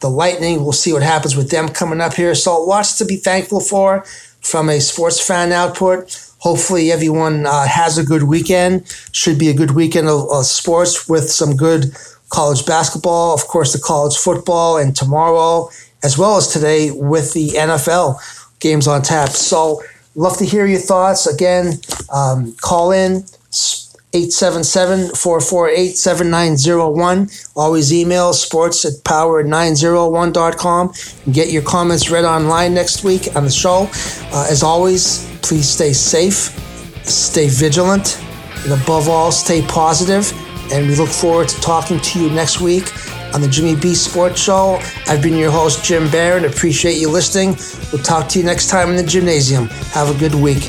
The 0.00 0.10
Lightning, 0.10 0.62
we'll 0.62 0.72
see 0.72 0.92
what 0.92 1.02
happens 1.02 1.36
with 1.36 1.50
them 1.50 1.68
coming 1.68 2.00
up 2.00 2.14
here. 2.14 2.34
So 2.34 2.60
lots 2.62 2.96
to 2.98 3.04
be 3.04 3.16
thankful 3.16 3.60
for 3.60 4.04
from 4.40 4.68
a 4.68 4.80
sports 4.80 5.24
fan 5.24 5.52
output. 5.52 6.18
Hopefully, 6.38 6.90
everyone 6.90 7.46
uh, 7.46 7.66
has 7.66 7.98
a 7.98 8.04
good 8.04 8.22
weekend. 8.22 8.86
Should 9.12 9.38
be 9.38 9.48
a 9.48 9.54
good 9.54 9.72
weekend 9.72 10.08
of, 10.08 10.30
of 10.30 10.46
sports 10.46 11.08
with 11.08 11.30
some 11.30 11.54
good 11.54 11.94
college 12.30 12.64
basketball, 12.64 13.34
of 13.34 13.46
course, 13.46 13.72
the 13.72 13.78
college 13.78 14.16
football, 14.16 14.78
and 14.78 14.96
tomorrow, 14.96 15.68
as 16.02 16.16
well 16.16 16.38
as 16.38 16.48
today, 16.48 16.90
with 16.92 17.34
the 17.34 17.48
NFL 17.48 18.18
games 18.60 18.86
on 18.86 19.02
tap. 19.02 19.30
So, 19.30 19.82
love 20.14 20.38
to 20.38 20.46
hear 20.46 20.64
your 20.64 20.80
thoughts. 20.80 21.26
Again, 21.26 21.74
um, 22.10 22.54
call 22.62 22.92
in 22.92 23.24
877 24.12 25.14
448 25.14 25.96
7901. 25.96 27.28
Always 27.54 27.92
email 27.92 28.32
sports 28.32 28.84
at 28.84 28.94
power901.com 29.04 30.92
and 31.26 31.34
get 31.34 31.50
your 31.50 31.62
comments 31.62 32.10
read 32.10 32.24
online 32.24 32.74
next 32.74 33.04
week 33.04 33.34
on 33.36 33.44
the 33.44 33.50
show. 33.50 33.88
Uh, 34.32 34.46
as 34.50 34.62
always, 34.62 35.30
please 35.42 35.68
stay 35.68 35.92
safe, 35.92 36.50
stay 37.04 37.48
vigilant, 37.48 38.20
and 38.64 38.72
above 38.82 39.08
all, 39.08 39.30
stay 39.30 39.62
positive. 39.62 40.32
And 40.72 40.88
we 40.88 40.94
look 40.96 41.08
forward 41.08 41.48
to 41.48 41.60
talking 41.60 42.00
to 42.00 42.22
you 42.22 42.30
next 42.30 42.60
week 42.60 42.92
on 43.34 43.40
the 43.40 43.48
Jimmy 43.48 43.76
B 43.76 43.94
Sports 43.94 44.40
Show. 44.40 44.80
I've 45.06 45.22
been 45.22 45.36
your 45.36 45.50
host, 45.50 45.84
Jim 45.84 46.10
Barron. 46.10 46.44
Appreciate 46.44 46.96
you 46.96 47.08
listening. 47.08 47.56
We'll 47.92 48.02
talk 48.02 48.28
to 48.30 48.38
you 48.38 48.44
next 48.44 48.68
time 48.68 48.90
in 48.90 48.96
the 48.96 49.02
Jimnasium. 49.02 49.68
Have 49.92 50.14
a 50.14 50.18
good 50.18 50.34
week. 50.34 50.68